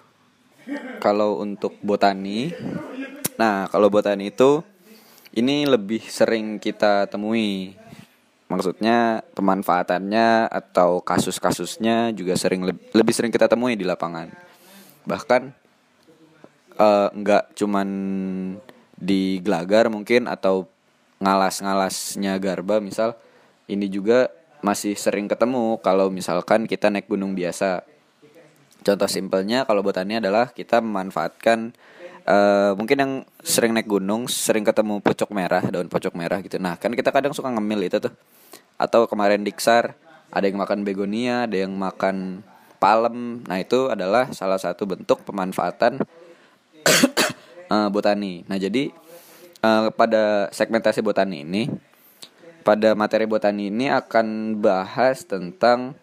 Kalau 1.02 1.42
untuk 1.42 1.74
botani 1.82 2.54
nah 3.34 3.66
kalau 3.66 3.90
botani 3.90 4.30
itu 4.30 4.62
ini 5.34 5.66
lebih 5.66 6.06
sering 6.06 6.62
kita 6.62 7.10
temui 7.10 7.74
maksudnya 8.50 9.22
pemanfaatannya 9.38 10.50
atau 10.50 10.98
kasus-kasusnya 10.98 12.10
juga 12.10 12.34
sering 12.34 12.66
lebih 12.90 13.14
sering 13.14 13.30
kita 13.30 13.46
temui 13.46 13.78
di 13.78 13.86
lapangan. 13.86 14.26
Bahkan 15.06 15.42
uh, 16.74 17.08
nggak 17.14 17.54
cuman 17.54 17.88
di 18.98 19.38
gelagar 19.40 19.86
mungkin 19.88 20.26
atau 20.26 20.66
ngalas-ngalasnya 21.22 22.36
garba 22.42 22.82
misal 22.82 23.14
ini 23.70 23.86
juga 23.86 24.28
masih 24.60 24.98
sering 24.98 25.30
ketemu 25.30 25.78
kalau 25.80 26.10
misalkan 26.10 26.66
kita 26.66 26.90
naik 26.90 27.06
gunung 27.06 27.38
biasa. 27.38 27.86
Contoh 28.82 29.08
simpelnya 29.08 29.62
kalau 29.62 29.84
botani 29.84 30.18
adalah 30.18 30.50
kita 30.50 30.82
memanfaatkan 30.82 31.70
uh, 32.26 32.72
mungkin 32.74 32.96
yang 32.98 33.12
sering 33.44 33.76
naik 33.76 33.86
gunung 33.86 34.26
sering 34.26 34.66
ketemu 34.66 34.98
pocok 34.98 35.30
merah 35.30 35.62
daun 35.70 35.86
pocok 35.86 36.12
merah 36.18 36.42
gitu. 36.42 36.58
Nah 36.58 36.76
kan 36.76 36.92
kita 36.92 37.14
kadang 37.14 37.30
suka 37.36 37.52
ngemil 37.52 37.86
itu 37.86 38.00
tuh 38.00 38.12
atau 38.80 39.04
kemarin 39.04 39.44
diksar 39.44 39.92
ada 40.32 40.48
yang 40.48 40.56
makan 40.56 40.80
begonia 40.88 41.44
ada 41.44 41.60
yang 41.60 41.76
makan 41.76 42.40
palem 42.80 43.44
nah 43.44 43.60
itu 43.60 43.92
adalah 43.92 44.32
salah 44.32 44.56
satu 44.56 44.88
bentuk 44.88 45.20
pemanfaatan 45.28 46.00
uh, 47.68 47.88
botani. 47.94 48.42
Nah, 48.48 48.58
jadi 48.58 48.90
uh, 49.62 49.92
pada 49.94 50.48
segmentasi 50.50 51.04
botani 51.04 51.44
ini 51.46 51.70
pada 52.60 52.92
materi 52.92 53.24
botani 53.24 53.72
ini 53.72 53.88
akan 53.88 54.60
bahas 54.60 55.24
tentang 55.24 55.96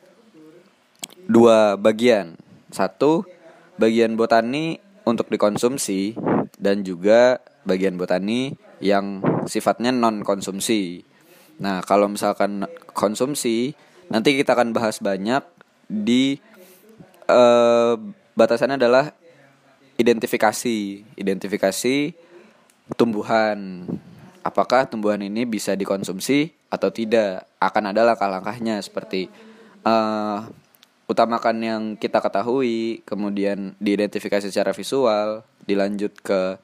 dua 1.29 1.77
bagian. 1.77 2.35
Satu, 2.67 3.23
bagian 3.79 4.19
botani 4.19 4.83
untuk 5.07 5.31
dikonsumsi 5.31 6.19
dan 6.59 6.83
juga 6.83 7.39
bagian 7.63 7.95
botani 7.95 8.59
yang 8.83 9.23
sifatnya 9.47 9.95
non 9.95 10.25
konsumsi. 10.27 11.06
Nah, 11.57 11.81
kalau 11.81 12.09
misalkan 12.09 12.69
konsumsi, 12.93 13.73
nanti 14.09 14.37
kita 14.37 14.53
akan 14.53 14.73
bahas 14.73 15.01
banyak 15.01 15.41
di 15.89 16.37
uh, 17.29 17.97
batasannya 18.37 18.77
adalah 18.77 19.13
identifikasi. 19.97 21.03
Identifikasi 21.17 22.13
tumbuhan. 22.93 23.89
Apakah 24.45 24.87
tumbuhan 24.87 25.19
ini 25.19 25.43
bisa 25.43 25.75
dikonsumsi 25.75 26.55
atau 26.71 26.87
tidak? 26.93 27.49
Akan 27.59 27.89
ada 27.89 28.05
langkah-langkahnya 28.07 28.79
seperti 28.79 29.27
uh, 29.83 30.47
utamakan 31.07 31.57
yang 31.63 31.81
kita 31.95 32.19
ketahui 32.19 33.01
kemudian 33.07 33.79
diidentifikasi 33.79 34.51
secara 34.51 34.75
visual 34.75 35.47
dilanjut 35.63 36.11
ke 36.19 36.59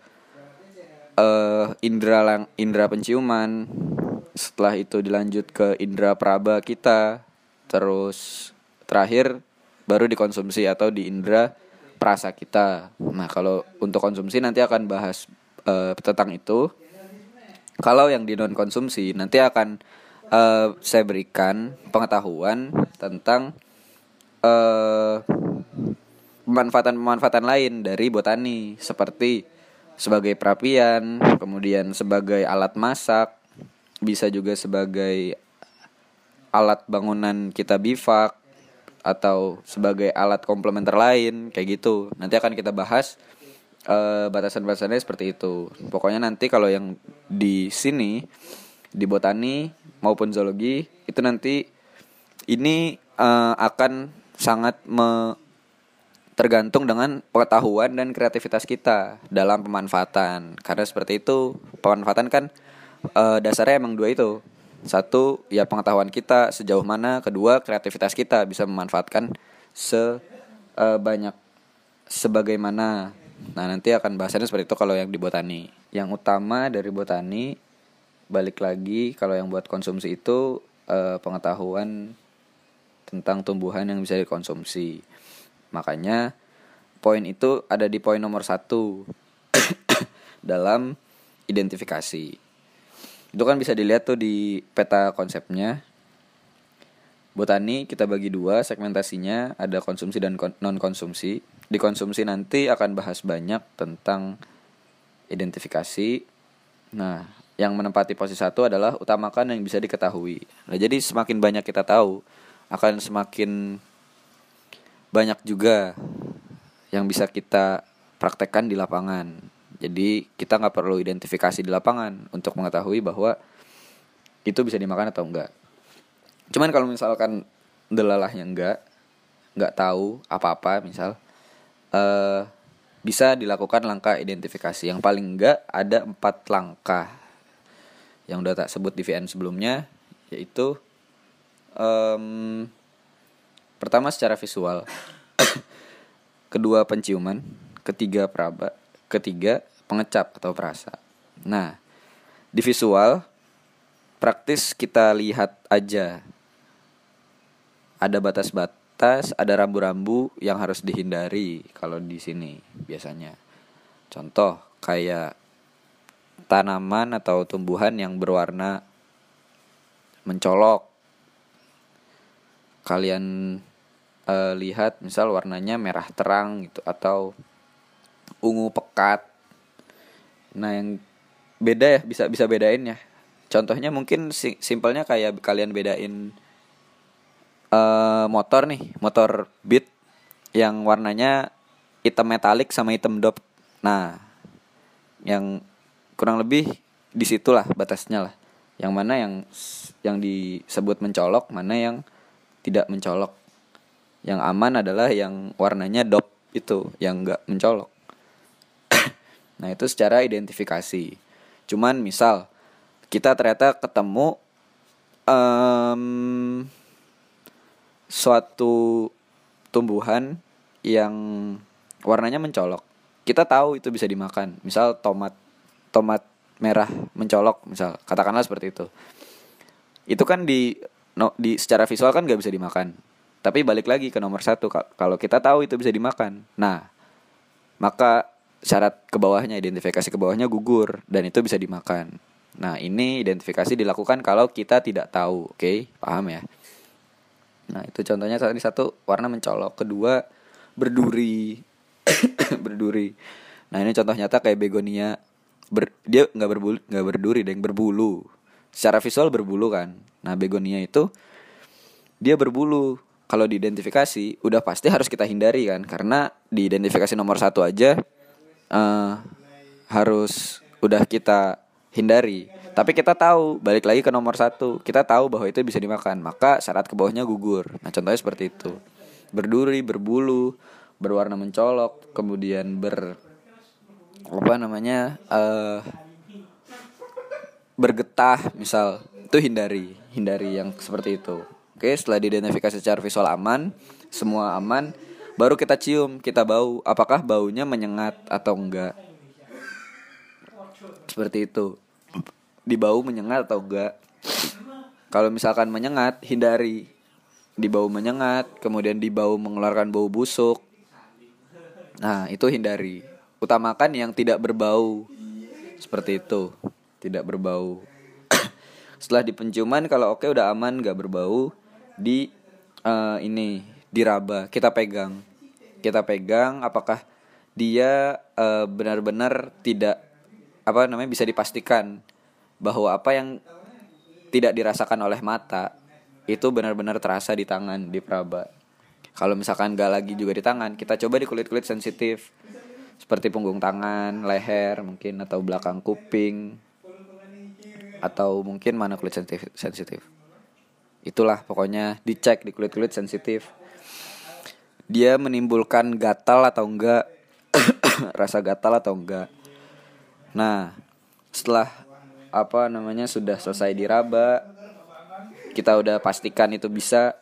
uh, 1.16 1.72
indera 1.80 2.20
lang 2.24 2.42
indera 2.60 2.92
penciuman 2.92 3.72
setelah 4.34 4.74
itu 4.78 5.02
dilanjut 5.02 5.50
ke 5.54 5.78
indera 5.78 6.18
peraba 6.18 6.58
kita 6.62 7.22
terus 7.70 8.50
terakhir 8.90 9.42
baru 9.90 10.06
dikonsumsi 10.10 10.66
atau 10.70 10.90
di 10.90 11.10
indera 11.10 11.54
perasa 11.98 12.36
kita. 12.36 12.92
Nah, 13.00 13.32
kalau 13.32 13.64
untuk 13.80 14.04
konsumsi 14.04 14.44
nanti 14.44 14.60
akan 14.60 14.92
bahas 14.92 15.26
uh, 15.64 15.96
tentang 15.96 16.36
itu. 16.36 16.68
Kalau 17.82 18.06
yang 18.06 18.30
di 18.30 18.38
non 18.38 18.54
konsumsi 18.54 19.18
nanti 19.18 19.42
akan 19.42 19.82
uh, 20.30 20.78
saya 20.78 21.04
berikan 21.08 21.74
pengetahuan 21.90 22.70
tentang 23.02 23.58
uh, 24.46 25.26
pemanfaatan-pemanfaatan 26.46 27.46
lain 27.48 27.74
dari 27.82 28.14
botani 28.14 28.78
seperti 28.78 29.48
sebagai 29.98 30.38
perapian, 30.38 31.18
kemudian 31.42 31.98
sebagai 31.98 32.46
alat 32.46 32.78
masak, 32.78 33.43
bisa 34.04 34.28
juga 34.28 34.54
sebagai 34.54 35.40
alat 36.54 36.86
bangunan 36.86 37.50
kita 37.50 37.82
bivak, 37.82 38.44
atau 39.04 39.60
sebagai 39.68 40.16
alat 40.16 40.48
komplementer 40.48 40.96
lain 40.96 41.52
kayak 41.52 41.78
gitu. 41.78 42.10
Nanti 42.16 42.40
akan 42.40 42.56
kita 42.56 42.72
bahas 42.72 43.20
uh, 43.86 44.32
batasan-batasannya 44.32 44.98
seperti 44.98 45.36
itu. 45.36 45.68
Pokoknya 45.92 46.24
nanti 46.24 46.48
kalau 46.48 46.72
yang 46.72 46.96
di 47.28 47.68
sini 47.68 48.24
di 48.90 49.06
botani 49.06 49.68
maupun 50.00 50.32
zoologi 50.32 50.88
itu 51.04 51.20
nanti 51.20 51.68
ini 52.48 52.96
uh, 53.20 53.54
akan 53.60 54.10
sangat 54.40 54.80
me 54.88 55.36
tergantung 56.34 56.90
dengan 56.90 57.22
pengetahuan 57.30 57.94
dan 57.94 58.10
kreativitas 58.10 58.66
kita 58.66 59.22
dalam 59.30 59.62
pemanfaatan. 59.62 60.58
Karena 60.58 60.82
seperti 60.88 61.22
itu 61.22 61.60
pemanfaatan 61.84 62.32
kan 62.32 62.50
uh, 63.12 63.38
dasarnya 63.44 63.84
emang 63.84 64.00
dua 64.00 64.16
itu. 64.16 64.40
Satu 64.84 65.44
ya 65.48 65.64
pengetahuan 65.68 66.08
kita 66.08 66.52
sejauh 66.56 66.84
mana. 66.84 67.20
Kedua 67.20 67.60
kreativitas 67.60 68.16
kita 68.16 68.44
bisa 68.48 68.64
memanfaatkan 68.64 69.32
sebanyak 69.76 71.36
uh, 71.36 71.42
sebagaimana. 72.08 73.12
Nah 73.56 73.66
nanti 73.68 73.92
akan 73.92 74.16
bahasannya 74.16 74.48
seperti 74.48 74.72
itu 74.72 74.76
kalau 74.80 74.96
yang 74.96 75.12
di 75.12 75.20
botani. 75.20 75.72
Yang 75.92 76.20
utama 76.20 76.68
dari 76.72 76.90
botani 76.92 77.56
balik 78.32 78.64
lagi 78.64 79.14
kalau 79.14 79.36
yang 79.36 79.52
buat 79.52 79.68
konsumsi 79.68 80.16
itu 80.16 80.64
uh, 80.88 81.20
pengetahuan 81.20 82.16
tentang 83.08 83.44
tumbuhan 83.44 83.88
yang 83.88 84.00
bisa 84.00 84.20
dikonsumsi. 84.20 85.04
Makanya 85.72 86.36
poin 87.04 87.24
itu 87.24 87.64
ada 87.68 87.88
di 87.88 88.00
poin 88.00 88.20
nomor 88.20 88.44
satu 88.44 89.04
dalam 90.44 90.96
identifikasi 91.48 92.43
itu 93.34 93.44
kan 93.44 93.58
bisa 93.58 93.74
dilihat 93.74 94.06
tuh 94.06 94.16
di 94.16 94.62
peta 94.78 95.10
konsepnya. 95.18 95.82
Botani 97.34 97.90
kita 97.90 98.06
bagi 98.06 98.30
dua 98.30 98.62
segmentasinya 98.62 99.58
ada 99.58 99.82
konsumsi 99.82 100.22
dan 100.22 100.38
non 100.38 100.78
konsumsi 100.78 101.42
di 101.66 101.78
konsumsi 101.82 102.22
nanti 102.22 102.70
akan 102.70 102.94
bahas 102.94 103.26
banyak 103.26 103.58
tentang 103.74 104.38
identifikasi. 105.34 106.22
Nah 106.94 107.26
yang 107.58 107.74
menempati 107.74 108.14
posisi 108.14 108.38
satu 108.38 108.70
adalah 108.70 108.94
utamakan 109.02 109.50
yang 109.58 109.66
bisa 109.66 109.82
diketahui. 109.82 110.46
Nah 110.70 110.78
jadi 110.78 111.02
semakin 111.02 111.42
banyak 111.42 111.66
kita 111.66 111.82
tahu 111.82 112.22
akan 112.70 113.02
semakin 113.02 113.82
banyak 115.10 115.42
juga 115.42 115.98
yang 116.94 117.10
bisa 117.10 117.26
kita 117.26 117.82
praktekkan 118.22 118.70
di 118.70 118.78
lapangan 118.78 119.53
jadi 119.84 120.24
kita 120.40 120.64
nggak 120.64 120.72
perlu 120.80 120.96
identifikasi 120.96 121.60
di 121.60 121.68
lapangan 121.68 122.32
untuk 122.32 122.56
mengetahui 122.56 123.04
bahwa 123.04 123.36
itu 124.48 124.64
bisa 124.64 124.80
dimakan 124.80 125.12
atau 125.12 125.28
enggak. 125.28 125.52
Cuman 126.56 126.72
kalau 126.72 126.88
misalkan 126.88 127.44
delalahnya 127.92 128.48
enggak, 128.48 128.80
nggak 129.60 129.76
tahu 129.76 130.24
apa-apa 130.32 130.80
misal, 130.88 131.20
uh, 131.92 132.48
bisa 133.04 133.36
dilakukan 133.36 133.84
langkah 133.84 134.16
identifikasi. 134.16 134.88
Yang 134.88 135.04
paling 135.04 135.36
enggak 135.36 135.68
ada 135.68 136.08
empat 136.08 136.48
langkah 136.48 137.12
yang 138.32 138.40
udah 138.40 138.64
tak 138.64 138.72
sebut 138.72 138.96
di 138.96 139.04
VN 139.04 139.28
sebelumnya, 139.28 139.84
yaitu 140.32 140.80
um, 141.76 142.72
pertama 143.84 144.08
secara 144.16 144.40
visual, 144.40 144.88
kedua 146.56 146.88
penciuman, 146.88 147.44
ketiga 147.84 148.32
peraba, 148.32 148.72
ketiga 149.12 149.60
pengecap 149.88 150.38
atau 150.40 150.56
perasa. 150.56 150.96
Nah, 151.44 151.78
di 152.54 152.62
visual 152.62 153.26
praktis 154.24 154.72
kita 154.72 155.12
lihat 155.12 155.60
aja 155.68 156.24
ada 158.00 158.18
batas-batas, 158.20 159.36
ada 159.36 159.64
rambu-rambu 159.64 160.32
yang 160.40 160.60
harus 160.60 160.84
dihindari 160.84 161.64
kalau 161.76 162.00
di 162.00 162.20
sini 162.20 162.60
biasanya. 162.88 163.36
Contoh 164.12 164.60
kayak 164.84 165.36
tanaman 166.46 167.16
atau 167.16 167.48
tumbuhan 167.48 167.96
yang 167.96 168.20
berwarna 168.20 168.84
mencolok. 170.28 170.86
Kalian 172.84 173.58
uh, 174.28 174.54
lihat 174.56 175.00
misal 175.00 175.32
warnanya 175.32 175.80
merah 175.80 176.08
terang 176.12 176.68
gitu 176.68 176.84
atau 176.84 177.32
ungu 178.44 178.70
pekat 178.76 179.33
Nah 180.54 180.72
yang 180.74 181.02
beda 181.62 182.00
ya 182.00 182.02
bisa 182.04 182.30
bisa 182.30 182.46
bedain 182.50 182.84
ya. 182.84 182.98
Contohnya 183.54 183.94
mungkin 183.94 184.34
si, 184.34 184.58
simpelnya 184.58 185.06
kayak 185.06 185.38
kalian 185.38 185.78
bedain 185.78 186.34
uh, 187.70 188.26
motor 188.26 188.66
nih, 188.66 188.94
motor 188.98 189.46
Beat 189.62 189.86
yang 190.54 190.86
warnanya 190.86 191.54
hitam 192.06 192.30
metalik 192.30 192.70
sama 192.70 192.94
hitam 192.94 193.22
dop. 193.22 193.38
Nah, 193.86 194.18
yang 195.22 195.62
kurang 196.18 196.42
lebih 196.42 196.66
di 197.14 197.26
situlah 197.26 197.66
batasnya 197.78 198.30
lah. 198.30 198.34
Yang 198.82 198.92
mana 198.94 199.14
yang 199.22 199.34
yang 200.02 200.18
disebut 200.18 200.98
mencolok, 201.06 201.54
mana 201.54 201.78
yang 201.78 201.96
tidak 202.66 202.90
mencolok. 202.90 203.38
Yang 204.26 204.40
aman 204.42 204.82
adalah 204.82 205.14
yang 205.14 205.54
warnanya 205.62 206.02
dop 206.02 206.26
itu, 206.58 206.90
yang 206.98 207.22
enggak 207.22 207.46
mencolok. 207.46 207.93
Nah, 209.64 209.72
itu 209.72 209.88
secara 209.88 210.28
identifikasi. 210.28 211.16
Cuman 211.72 212.04
misal 212.04 212.52
kita 213.08 213.32
ternyata 213.32 213.72
ketemu 213.80 214.36
em, 215.24 216.04
suatu 218.12 219.08
tumbuhan 219.72 220.36
yang 220.84 221.16
warnanya 222.04 222.44
mencolok. 222.44 222.84
Kita 223.24 223.48
tahu 223.48 223.80
itu 223.80 223.88
bisa 223.88 224.04
dimakan. 224.04 224.60
Misal 224.68 225.00
tomat 225.00 225.32
tomat 225.96 226.28
merah 226.60 226.92
mencolok, 227.16 227.64
misal 227.64 227.96
katakanlah 228.04 228.44
seperti 228.44 228.76
itu. 228.76 228.86
Itu 230.04 230.28
kan 230.28 230.44
di 230.44 230.76
no, 231.16 231.32
di 231.40 231.56
secara 231.56 231.88
visual 231.88 232.12
kan 232.12 232.28
nggak 232.28 232.44
bisa 232.44 232.52
dimakan. 232.52 232.92
Tapi 233.40 233.64
balik 233.64 233.88
lagi 233.88 234.12
ke 234.12 234.20
nomor 234.20 234.44
satu, 234.44 234.68
ka- 234.68 234.92
kalau 235.00 235.16
kita 235.16 235.40
tahu 235.40 235.64
itu 235.64 235.80
bisa 235.80 235.92
dimakan. 235.92 236.44
Nah, 236.60 236.88
maka 237.80 238.33
syarat 238.64 239.04
ke 239.12 239.20
bawahnya 239.20 239.60
identifikasi 239.60 240.08
ke 240.08 240.18
bawahnya 240.18 240.48
gugur 240.48 241.04
dan 241.12 241.28
itu 241.28 241.44
bisa 241.44 241.60
dimakan. 241.60 242.18
Nah, 242.58 242.80
ini 242.80 243.20
identifikasi 243.20 243.76
dilakukan 243.76 244.24
kalau 244.24 244.48
kita 244.48 244.80
tidak 244.80 245.12
tahu, 245.12 245.52
oke? 245.52 245.74
Paham 246.00 246.26
ya? 246.32 246.42
Nah, 247.74 247.82
itu 247.84 248.00
contohnya 248.06 248.38
tadi 248.40 248.62
satu 248.62 248.96
warna 249.04 249.28
mencolok, 249.28 249.84
kedua 249.84 250.24
berduri. 250.78 251.60
berduri. 252.66 253.18
Nah, 253.74 253.82
ini 253.82 253.92
contoh 253.92 254.14
nyata 254.14 254.38
kayak 254.40 254.60
begonia 254.62 255.18
ber, 255.74 255.90
dia 256.06 256.30
nggak 256.30 256.50
berbulu 256.50 256.78
nggak 256.88 257.06
berduri 257.06 257.42
dan 257.42 257.58
berbulu. 257.60 258.22
Secara 258.70 259.02
visual 259.02 259.34
berbulu 259.34 259.74
kan. 259.74 259.98
Nah, 260.22 260.38
begonia 260.38 260.78
itu 260.78 261.10
dia 262.22 262.38
berbulu. 262.38 263.02
Kalau 263.26 263.50
diidentifikasi 263.50 264.46
udah 264.46 264.62
pasti 264.62 264.94
harus 264.94 265.10
kita 265.10 265.26
hindari 265.26 265.66
kan 265.66 265.82
karena 265.82 266.30
di 266.54 266.70
identifikasi 266.70 267.18
nomor 267.18 267.42
satu 267.42 267.66
aja 267.66 267.98
eh, 268.74 269.12
harus 269.94 270.66
udah 270.82 271.06
kita 271.06 271.62
hindari. 271.94 272.50
Tapi 272.74 272.98
kita 272.98 273.14
tahu 273.14 273.62
balik 273.62 273.86
lagi 273.86 274.02
ke 274.02 274.10
nomor 274.10 274.34
satu 274.34 274.82
kita 274.82 275.06
tahu 275.06 275.30
bahwa 275.30 275.46
itu 275.46 275.62
bisa 275.62 275.78
dimakan 275.78 276.26
maka 276.26 276.58
syarat 276.58 276.90
ke 276.90 276.98
bawahnya 276.98 277.22
gugur. 277.22 277.70
Nah 277.86 277.94
contohnya 277.94 278.18
seperti 278.18 278.50
itu 278.50 278.74
berduri, 279.34 279.82
berbulu, 279.82 280.58
berwarna 281.02 281.34
mencolok, 281.34 282.14
kemudian 282.14 282.78
ber 282.78 283.18
apa 284.24 284.56
namanya 284.56 285.20
eh 285.28 285.82
bergetah 287.74 288.54
misal 288.56 289.02
itu 289.26 289.38
hindari 289.42 289.98
hindari 290.14 290.62
yang 290.62 290.72
seperti 290.78 291.18
itu 291.18 291.42
oke 291.76 291.90
setelah 291.98 292.22
diidentifikasi 292.22 292.80
secara 292.80 293.02
visual 293.02 293.26
aman 293.26 293.74
semua 294.14 294.54
aman 294.56 294.94
baru 295.36 295.58
kita 295.58 295.76
cium 295.78 296.22
kita 296.22 296.46
bau. 296.46 296.82
Apakah 296.86 297.22
baunya 297.22 297.66
menyengat 297.66 298.18
atau 298.30 298.54
enggak? 298.58 298.94
Seperti 301.10 301.50
itu. 301.50 301.78
Di 302.64 302.76
bau 302.80 303.02
menyengat 303.04 303.50
atau 303.50 303.60
enggak? 303.60 303.98
Kalau 305.14 305.30
misalkan 305.30 305.70
menyengat 305.70 306.22
hindari. 306.26 306.90
Di 307.54 307.70
bau 307.70 307.86
menyengat 307.86 308.50
kemudian 308.58 308.98
di 308.98 309.14
bau 309.14 309.38
mengeluarkan 309.38 309.94
bau 309.94 310.10
busuk. 310.10 310.58
Nah 312.02 312.26
itu 312.30 312.50
hindari. 312.50 313.06
Utamakan 313.38 313.94
yang 313.94 314.12
tidak 314.16 314.42
berbau. 314.42 315.06
Seperti 315.78 316.18
itu. 316.18 316.50
Tidak 316.98 317.22
berbau. 317.22 317.84
Setelah 319.02 319.22
di 319.22 319.36
penciuman 319.36 319.86
kalau 319.86 320.16
oke 320.18 320.26
udah 320.26 320.50
aman 320.50 320.82
nggak 320.82 320.98
berbau. 320.98 321.54
Di 321.94 322.34
eh, 322.82 323.18
ini 323.22 323.73
diraba 323.94 324.50
kita 324.50 324.74
pegang 324.74 325.22
kita 325.86 326.02
pegang 326.02 326.66
apakah 326.66 327.06
dia 327.54 328.18
eh, 328.34 328.66
benar-benar 328.66 329.54
tidak 329.62 330.02
apa 330.66 330.90
namanya 330.90 331.14
bisa 331.14 331.22
dipastikan 331.22 332.02
bahwa 332.58 332.98
apa 332.98 333.14
yang 333.14 333.38
tidak 334.34 334.58
dirasakan 334.58 334.98
oleh 335.06 335.22
mata 335.22 335.78
itu 336.26 336.50
benar-benar 336.50 336.98
terasa 336.98 337.38
di 337.38 337.46
tangan 337.46 337.94
di 337.94 338.02
peraba 338.02 338.50
kalau 339.14 339.38
misalkan 339.38 339.78
nggak 339.78 339.92
lagi 339.94 340.14
juga 340.18 340.34
di 340.34 340.42
tangan 340.42 340.74
kita 340.74 340.98
coba 340.98 341.22
di 341.22 341.28
kulit-kulit 341.30 341.68
sensitif 341.68 342.34
seperti 343.04 343.28
punggung 343.28 343.60
tangan, 343.60 344.24
leher 344.24 344.80
mungkin 344.80 345.20
atau 345.20 345.44
belakang 345.44 345.84
kuping 345.84 346.56
atau 348.00 348.44
mungkin 348.44 348.80
mana 348.80 348.96
kulit 348.96 349.16
sensitif 349.16 349.52
sensitif. 349.56 350.00
Itulah 351.04 351.44
pokoknya 351.44 352.00
dicek 352.08 352.48
di 352.48 352.56
kulit-kulit 352.56 352.96
sensitif. 352.96 353.52
Dia 354.92 355.16
menimbulkan 355.16 355.96
gatal 355.96 356.44
atau 356.44 356.68
enggak 356.68 357.08
rasa 358.20 358.44
gatal 358.44 358.78
atau 358.78 358.94
enggak. 358.98 359.32
Nah, 360.34 360.74
setelah 361.30 361.70
apa 362.34 362.66
namanya 362.66 363.06
sudah 363.06 363.38
selesai 363.38 363.78
diraba, 363.78 364.42
kita 365.54 365.78
udah 365.78 366.02
pastikan 366.02 366.50
itu 366.52 366.66
bisa 366.66 367.14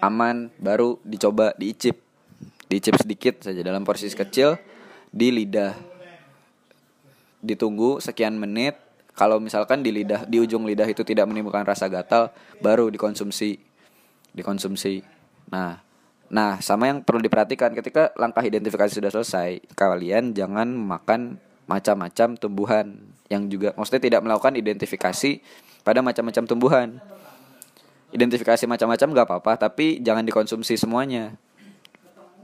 aman, 0.00 0.48
baru 0.56 0.96
dicoba 1.04 1.52
diicip. 1.60 2.00
Diicip 2.66 2.96
sedikit 2.96 3.44
saja 3.44 3.60
dalam 3.60 3.84
porsi 3.84 4.08
kecil 4.08 4.56
di 5.12 5.28
lidah. 5.28 5.76
Ditunggu 7.44 8.00
sekian 8.00 8.40
menit. 8.40 8.80
Kalau 9.12 9.36
misalkan 9.36 9.84
di 9.84 9.92
lidah 9.92 10.24
di 10.24 10.40
ujung 10.40 10.64
lidah 10.64 10.88
itu 10.88 11.04
tidak 11.04 11.28
menimbulkan 11.28 11.68
rasa 11.68 11.92
gatal, 11.92 12.32
baru 12.64 12.88
dikonsumsi. 12.88 13.60
Dikonsumsi. 14.32 15.04
Nah, 15.52 15.76
nah 16.32 16.56
sama 16.64 16.88
yang 16.88 17.04
perlu 17.04 17.20
diperhatikan 17.20 17.76
ketika 17.76 18.08
langkah 18.16 18.40
identifikasi 18.40 18.88
sudah 18.88 19.12
selesai, 19.12 19.60
kalian 19.76 20.32
jangan 20.32 20.72
makan 20.72 21.36
macam-macam 21.68 22.40
tumbuhan 22.40 22.96
yang 23.28 23.48
juga 23.52 23.76
maksudnya 23.76 24.02
tidak 24.02 24.20
melakukan 24.24 24.56
identifikasi 24.56 25.44
pada 25.82 26.00
macam-macam 26.00 26.44
tumbuhan. 26.46 26.88
Identifikasi 28.12 28.68
macam-macam 28.68 29.08
nggak 29.08 29.26
apa-apa, 29.28 29.52
tapi 29.68 29.98
jangan 30.04 30.22
dikonsumsi 30.22 30.76
semuanya. 30.76 31.32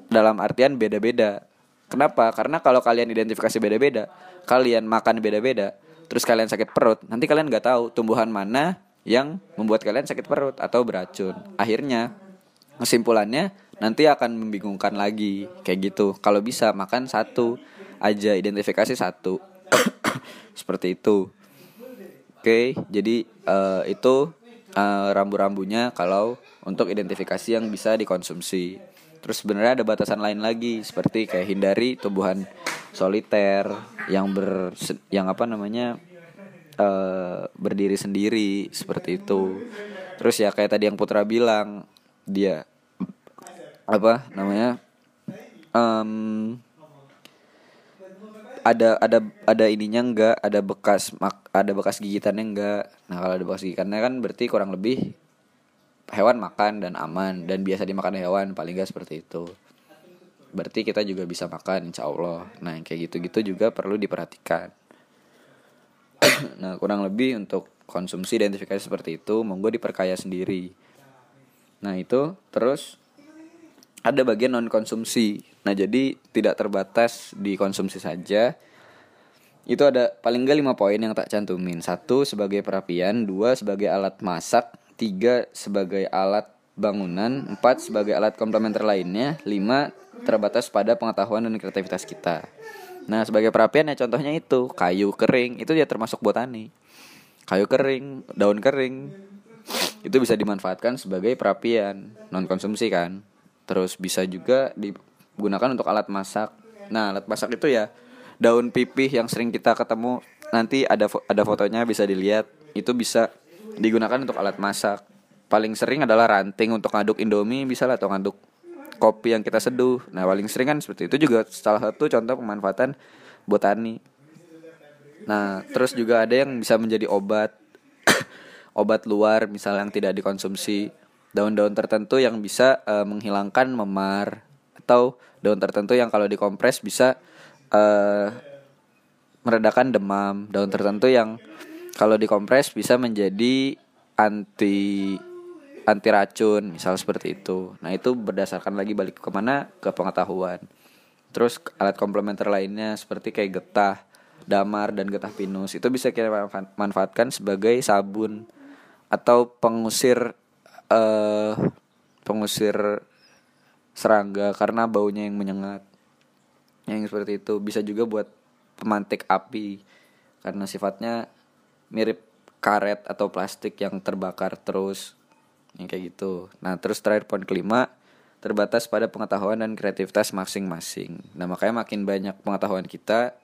Dalam 0.09 0.41
artian 0.41 0.81
beda-beda. 0.81 1.45
Kenapa? 1.93 2.33
Karena 2.33 2.61
kalau 2.65 2.81
kalian 2.81 3.13
identifikasi 3.13 3.57
beda-beda, 3.61 4.09
kalian 4.49 4.89
makan 4.89 5.21
beda-beda, 5.21 5.77
terus 6.09 6.25
kalian 6.25 6.49
sakit 6.49 6.73
perut, 6.73 7.01
nanti 7.09 7.29
kalian 7.29 7.53
nggak 7.53 7.65
tahu 7.69 7.93
tumbuhan 7.93 8.29
mana 8.33 8.81
yang 9.05 9.41
membuat 9.57 9.85
kalian 9.85 10.09
sakit 10.09 10.25
perut 10.25 10.57
atau 10.57 10.81
beracun. 10.85 11.37
Akhirnya 11.61 12.17
kesimpulannya 12.79 13.53
nanti 13.79 14.11
akan 14.11 14.35
membingungkan 14.35 14.95
lagi 14.95 15.47
kayak 15.63 15.93
gitu. 15.93 16.15
Kalau 16.19 16.43
bisa 16.43 16.75
makan 16.75 17.07
satu 17.07 17.59
aja 17.99 18.35
identifikasi 18.35 18.95
satu 18.95 19.43
seperti 20.59 20.99
itu. 20.99 21.31
Oke, 22.39 22.75
jadi 22.91 23.27
eh, 23.27 23.83
itu 23.91 24.31
eh, 24.75 25.09
rambu-rambunya 25.15 25.91
kalau 25.95 26.39
untuk 26.63 26.91
identifikasi 26.91 27.59
yang 27.59 27.67
bisa 27.71 27.99
dikonsumsi. 27.99 28.79
Terus 29.19 29.43
sebenarnya 29.43 29.83
ada 29.83 29.85
batasan 29.85 30.23
lain 30.23 30.39
lagi 30.39 30.87
seperti 30.87 31.27
kayak 31.27 31.51
hindari 31.51 31.99
tumbuhan 31.99 32.47
soliter 32.95 33.67
yang 34.07 34.31
ber 34.31 34.71
yang 35.11 35.27
apa 35.27 35.45
namanya 35.51 35.99
eh, 36.79 37.43
berdiri 37.59 37.99
sendiri 37.99 38.71
seperti 38.71 39.19
itu. 39.19 39.67
Terus 40.19 40.35
ya 40.39 40.51
kayak 40.51 40.79
tadi 40.79 40.87
yang 40.91 40.99
Putra 40.99 41.27
bilang 41.27 41.87
dia 42.29 42.69
apa 43.89 44.29
namanya 44.37 44.77
em, 45.73 46.61
ada 48.69 49.01
ada 49.01 49.19
ada 49.49 49.65
ininya 49.65 50.05
enggak 50.05 50.37
ada 50.45 50.61
bekas 50.61 51.17
mak, 51.17 51.49
ada 51.57 51.73
bekas 51.73 52.05
gigitannya 52.05 52.45
enggak. 52.45 52.83
Nah 53.09 53.17
kalau 53.25 53.35
ada 53.41 53.45
bekas 53.49 53.65
gigitannya 53.65 53.99
kan 54.05 54.13
berarti 54.21 54.45
kurang 54.45 54.77
lebih 54.77 55.17
hewan 56.13 56.37
makan 56.41 56.85
dan 56.85 56.93
aman 56.97 57.49
dan 57.49 57.65
biasa 57.65 57.89
dimakan 57.89 58.21
hewan 58.21 58.47
paling 58.53 58.77
enggak 58.77 58.93
seperti 58.93 59.25
itu. 59.25 59.49
Berarti 60.53 60.85
kita 60.85 61.01
juga 61.05 61.25
bisa 61.25 61.49
makan 61.49 61.93
insya 61.93 62.09
Allah. 62.09 62.45
Nah 62.61 62.77
yang 62.77 62.85
kayak 62.85 63.09
gitu 63.09 63.17
gitu 63.25 63.57
juga 63.57 63.73
perlu 63.73 63.97
diperhatikan. 63.97 64.69
Nah 66.63 66.79
kurang 66.79 67.03
lebih 67.03 67.35
untuk 67.35 67.67
konsumsi 67.89 68.37
identifikasi 68.37 68.85
seperti 68.85 69.17
itu 69.17 69.43
monggo 69.43 69.73
diperkaya 69.73 70.13
sendiri 70.13 70.71
nah 71.79 71.95
itu 71.95 72.35
terus 72.51 72.99
ada 74.03 74.23
bagian 74.23 74.55
non 74.55 74.71
konsumsi. 74.71 75.43
Nah, 75.67 75.75
jadi 75.75 76.17
tidak 76.33 76.57
terbatas 76.57 77.35
di 77.37 77.59
konsumsi 77.59 78.01
saja. 78.01 78.57
Itu 79.69 79.85
ada 79.85 80.09
paling 80.25 80.49
enggak 80.49 80.59
lima 80.65 80.73
poin 80.73 80.97
yang 80.97 81.13
tak 81.13 81.29
cantumin. 81.29 81.85
Satu 81.85 82.25
sebagai 82.25 82.65
perapian, 82.65 83.29
dua 83.29 83.53
sebagai 83.53 83.91
alat 83.93 84.17
masak, 84.25 84.73
tiga 84.97 85.45
sebagai 85.53 86.09
alat 86.09 86.49
bangunan, 86.73 87.53
empat 87.53 87.85
sebagai 87.85 88.17
alat 88.17 88.39
komplementer 88.39 88.81
lainnya, 88.81 89.37
lima 89.45 89.93
terbatas 90.25 90.73
pada 90.73 90.97
pengetahuan 90.97 91.45
dan 91.45 91.53
kreativitas 91.61 92.09
kita. 92.09 92.49
Nah, 93.05 93.25
sebagai 93.29 93.53
perapian 93.53 93.93
ya 93.93 93.97
contohnya 94.09 94.33
itu 94.33 94.73
kayu 94.73 95.13
kering, 95.13 95.61
itu 95.61 95.77
ya 95.77 95.85
termasuk 95.85 96.25
botani. 96.25 96.73
Kayu 97.45 97.69
kering, 97.69 98.25
daun 98.37 98.61
kering, 98.61 99.13
itu 100.07 100.17
bisa 100.19 100.35
dimanfaatkan 100.39 100.97
sebagai 101.01 101.35
perapian 101.35 102.15
non 102.31 102.47
konsumsi 102.47 102.91
kan 102.93 103.23
terus 103.67 103.99
bisa 103.99 104.25
juga 104.25 104.73
digunakan 104.79 105.75
untuk 105.75 105.87
alat 105.87 106.07
masak 106.09 106.55
nah 106.89 107.13
alat 107.13 107.27
masak 107.29 107.55
itu 107.59 107.69
ya 107.69 107.91
daun 108.39 108.71
pipih 108.71 109.11
yang 109.11 109.27
sering 109.27 109.51
kita 109.51 109.75
ketemu 109.75 110.23
nanti 110.55 110.87
ada 110.89 111.11
fo- 111.11 111.25
ada 111.29 111.43
fotonya 111.45 111.85
bisa 111.85 112.07
dilihat 112.09 112.49
itu 112.73 112.95
bisa 112.95 113.29
digunakan 113.79 114.19
untuk 114.23 114.39
alat 114.39 114.57
masak. 114.57 115.05
Paling 115.49 115.73
sering 115.75 116.05
adalah 116.05 116.29
ranting 116.29 116.77
untuk 116.77 116.93
ngaduk 116.93 117.17
indomie 117.21 117.65
bisa 117.65 117.89
lah 117.89 117.97
atau 117.97 118.13
ngaduk 118.13 118.37
kopi 119.01 119.33
yang 119.33 119.43
kita 119.43 119.59
seduh. 119.63 120.03
Nah 120.13 120.29
paling 120.29 120.45
sering 120.51 120.69
kan 120.69 120.79
seperti 120.83 121.09
itu 121.09 121.29
juga 121.29 121.45
salah 121.49 121.81
satu 121.89 122.05
contoh 122.11 122.35
pemanfaatan 122.37 122.93
botani. 123.49 123.97
Nah 125.25 125.65
terus 125.73 125.97
juga 125.97 126.25
ada 126.25 126.35
yang 126.37 126.61
bisa 126.61 126.77
menjadi 126.77 127.09
obat 127.09 127.57
obat 128.79 129.11
luar 129.11 129.51
misal 129.51 129.75
yang 129.75 129.91
tidak 129.91 130.15
dikonsumsi 130.15 130.95
daun-daun 131.35 131.75
tertentu 131.75 132.23
yang 132.23 132.39
bisa 132.39 132.81
uh, 132.87 133.03
menghilangkan 133.03 133.69
memar 133.75 134.47
atau 134.79 135.19
daun 135.45 135.61
tertentu 135.61 135.99
yang 135.99 136.09
kalau 136.09 136.25
dikompres 136.31 136.81
bisa 136.81 137.21
uh, 137.75 138.33
meredakan 139.45 139.93
demam. 139.93 140.49
Daun 140.49 140.73
tertentu 140.73 141.11
yang 141.11 141.37
kalau 141.99 142.17
dikompres 142.17 142.73
bisa 142.73 142.97
menjadi 142.97 143.77
anti 144.17 145.15
anti 145.85 146.09
racun 146.09 146.77
misal 146.77 146.97
seperti 146.97 147.37
itu. 147.37 147.77
Nah 147.85 147.93
itu 147.93 148.13
berdasarkan 148.17 148.77
lagi 148.77 148.97
balik 148.97 149.21
ke 149.21 149.31
mana 149.33 149.69
ke 149.81 149.93
pengetahuan. 149.93 150.61
Terus 151.33 151.61
alat 151.77 151.97
komplementer 152.01 152.49
lainnya 152.49 152.97
seperti 152.97 153.33
kayak 153.37 153.61
getah 153.61 153.97
damar 154.49 154.97
dan 154.97 155.13
getah 155.13 155.29
pinus 155.29 155.77
itu 155.77 155.85
bisa 155.93 156.09
kita 156.09 156.33
manfaatkan 156.81 157.29
sebagai 157.29 157.77
sabun 157.85 158.49
atau 159.09 159.49
pengusir 159.49 160.37
uh, 160.93 161.53
pengusir 162.25 162.77
serangga 163.97 164.55
karena 164.55 164.87
baunya 164.87 165.25
yang 165.27 165.35
menyengat. 165.35 165.83
Yang 166.87 167.13
seperti 167.13 167.33
itu. 167.43 167.55
Bisa 167.61 167.81
juga 167.83 168.07
buat 168.07 168.29
pemantik 168.79 169.27
api. 169.27 169.83
Karena 170.45 170.65
sifatnya 170.71 171.27
mirip 171.91 172.23
karet 172.63 173.05
atau 173.09 173.29
plastik 173.33 173.81
yang 173.81 173.99
terbakar 173.99 174.55
terus. 174.61 175.19
Yang 175.77 175.87
kayak 175.91 176.03
gitu. 176.15 176.33
Nah 176.63 176.79
terus 176.79 177.03
terakhir 177.03 177.27
poin 177.27 177.43
kelima 177.43 177.91
terbatas 178.39 178.87
pada 178.87 179.11
pengetahuan 179.11 179.59
dan 179.59 179.75
kreativitas 179.75 180.31
masing-masing. 180.31 181.19
Nah 181.35 181.51
makanya 181.51 181.83
makin 181.83 182.07
banyak 182.07 182.39
pengetahuan 182.47 182.87
kita 182.87 183.35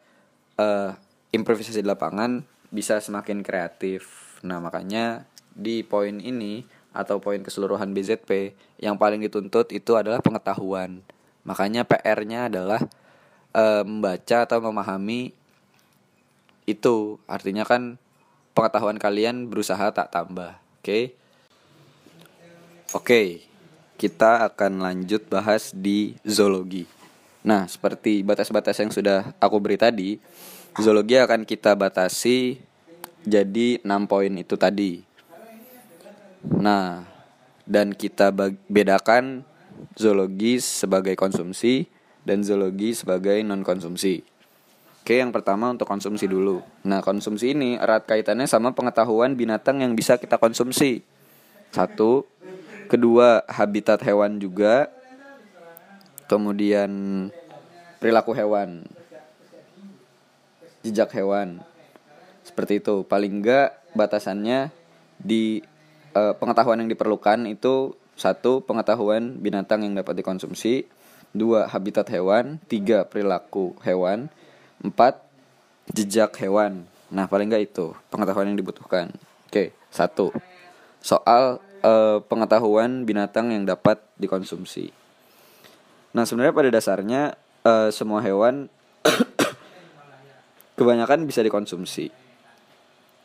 uh, 0.54 0.94
improvisasi 1.34 1.82
di 1.82 1.88
lapangan 1.90 2.46
bisa 2.70 3.02
semakin 3.02 3.42
kreatif. 3.42 4.06
Nah 4.46 4.62
makanya 4.62 5.26
di 5.54 5.86
poin 5.86 6.18
ini 6.20 6.66
atau 6.94 7.18
poin 7.18 7.42
keseluruhan 7.42 7.90
BZP 7.90 8.54
yang 8.78 8.94
paling 8.94 9.22
dituntut 9.22 9.70
itu 9.74 9.98
adalah 9.98 10.22
pengetahuan. 10.22 11.02
Makanya 11.42 11.82
PR-nya 11.82 12.46
adalah 12.46 12.82
uh, 13.54 13.82
membaca 13.82 14.46
atau 14.46 14.58
memahami 14.62 15.34
itu. 16.66 17.18
Artinya 17.26 17.66
kan 17.66 17.98
pengetahuan 18.54 18.98
kalian 18.98 19.50
berusaha 19.50 19.90
tak 19.90 20.14
tambah 20.14 20.54
oke? 20.54 20.86
Okay? 20.86 21.04
oke 22.94 23.04
okay, 23.04 23.28
kita 23.98 24.46
akan 24.46 24.86
lanjut 24.86 25.26
bahas 25.26 25.74
di 25.74 26.14
zoologi. 26.22 26.86
Nah 27.42 27.66
seperti 27.66 28.22
batas-batas 28.22 28.78
yang 28.78 28.94
sudah 28.94 29.34
aku 29.42 29.58
beri 29.58 29.76
tadi 29.76 30.16
zoologi 30.78 31.18
akan 31.18 31.42
kita 31.42 31.74
batasi 31.74 32.62
jadi 33.26 33.82
6 33.82 34.10
poin 34.10 34.32
itu 34.32 34.54
tadi 34.54 35.13
nah 36.44 37.08
dan 37.64 37.96
kita 37.96 38.28
bedakan 38.68 39.44
zoologi 39.96 40.60
sebagai 40.60 41.16
konsumsi 41.16 41.88
dan 42.24 42.40
zoologi 42.44 42.96
sebagai 42.96 43.40
non 43.44 43.64
konsumsi. 43.64 44.24
Oke, 45.04 45.20
yang 45.20 45.36
pertama 45.36 45.68
untuk 45.68 45.84
konsumsi 45.84 46.24
dulu. 46.24 46.64
Nah, 46.88 47.04
konsumsi 47.04 47.52
ini 47.52 47.76
erat 47.76 48.08
kaitannya 48.08 48.48
sama 48.48 48.72
pengetahuan 48.72 49.36
binatang 49.36 49.84
yang 49.84 49.92
bisa 49.92 50.16
kita 50.16 50.40
konsumsi. 50.40 51.04
Satu, 51.68 52.24
kedua 52.88 53.44
habitat 53.44 54.00
hewan 54.00 54.40
juga. 54.40 54.88
Kemudian 56.24 56.88
perilaku 58.00 58.32
hewan. 58.32 58.88
Jejak 60.80 61.12
hewan. 61.12 61.60
Seperti 62.40 62.80
itu. 62.80 63.04
Paling 63.04 63.44
enggak 63.44 63.76
batasannya 63.92 64.72
di 65.20 65.60
uh, 66.14 66.32
pengetahuan 66.38 66.80
yang 66.80 66.90
diperlukan 66.90 67.44
itu 67.50 67.98
satu 68.14 68.62
pengetahuan 68.62 69.42
binatang 69.42 69.82
yang 69.82 69.98
dapat 69.98 70.22
dikonsumsi 70.22 70.86
dua 71.34 71.66
habitat 71.66 72.06
hewan, 72.14 72.62
tiga 72.70 73.02
perilaku 73.10 73.74
hewan, 73.82 74.30
empat 74.80 75.18
jejak 75.90 76.38
hewan. 76.38 76.86
Nah 77.10 77.26
paling 77.26 77.50
nggak 77.50 77.74
itu 77.74 77.92
pengetahuan 78.08 78.54
yang 78.54 78.58
dibutuhkan. 78.58 79.10
Oke 79.50 79.74
satu 79.90 80.30
soal 81.02 81.58
uh, 81.82 82.22
pengetahuan 82.24 83.02
binatang 83.02 83.50
yang 83.50 83.66
dapat 83.66 84.00
dikonsumsi. 84.16 84.94
Nah 86.14 86.22
sebenarnya 86.22 86.54
pada 86.54 86.70
dasarnya 86.70 87.22
uh, 87.66 87.90
semua 87.90 88.22
hewan 88.22 88.70
kebanyakan 90.78 91.26
bisa 91.26 91.42
dikonsumsi. 91.42 92.14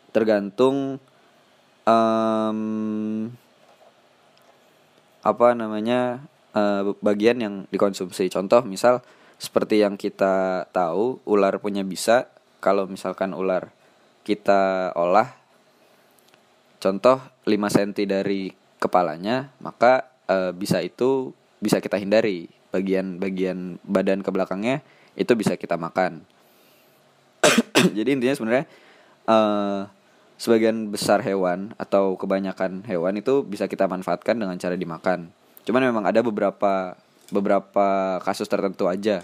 Tergantung 0.09 0.97
um, 1.89 2.59
apa 5.25 5.47
namanya 5.57 6.23
uh, 6.53 6.93
bagian 7.01 7.41
yang 7.41 7.55
dikonsumsi. 7.73 8.29
Contoh 8.29 8.61
misal 8.63 9.01
seperti 9.41 9.81
yang 9.81 9.97
kita 9.97 10.67
tahu 10.69 11.19
ular 11.25 11.57
punya 11.57 11.81
bisa. 11.81 12.29
Kalau 12.59 12.85
misalkan 12.85 13.33
ular 13.33 13.71
kita 14.27 14.91
olah 14.93 15.31
contoh 16.79 17.23
5 17.47 17.55
cm 17.55 17.91
dari 18.05 18.51
kepalanya 18.79 19.51
maka 19.63 20.11
uh, 20.27 20.51
bisa 20.51 20.83
itu 20.83 21.33
bisa 21.59 21.81
kita 21.81 21.97
hindari. 21.97 22.51
Bagian-bagian 22.69 23.81
badan 23.81 24.21
ke 24.21 24.29
belakangnya 24.29 24.85
itu 25.17 25.33
bisa 25.33 25.57
kita 25.57 25.75
makan. 25.75 26.21
Jadi 27.97 28.09
intinya 28.13 28.35
sebenarnya 28.37 28.65
uh, 29.25 29.89
sebagian 30.39 30.89
besar 30.89 31.19
hewan 31.21 31.75
atau 31.75 32.15
kebanyakan 32.15 32.87
hewan 32.87 33.19
itu 33.19 33.43
bisa 33.43 33.67
kita 33.67 33.91
manfaatkan 33.91 34.39
dengan 34.39 34.55
cara 34.55 34.79
dimakan 34.79 35.35
Cuman 35.69 35.85
memang 35.85 36.01
ada 36.09 36.25
beberapa 36.25 36.97
beberapa 37.29 38.17
kasus 38.25 38.49
tertentu 38.49 38.89
aja. 38.89 39.21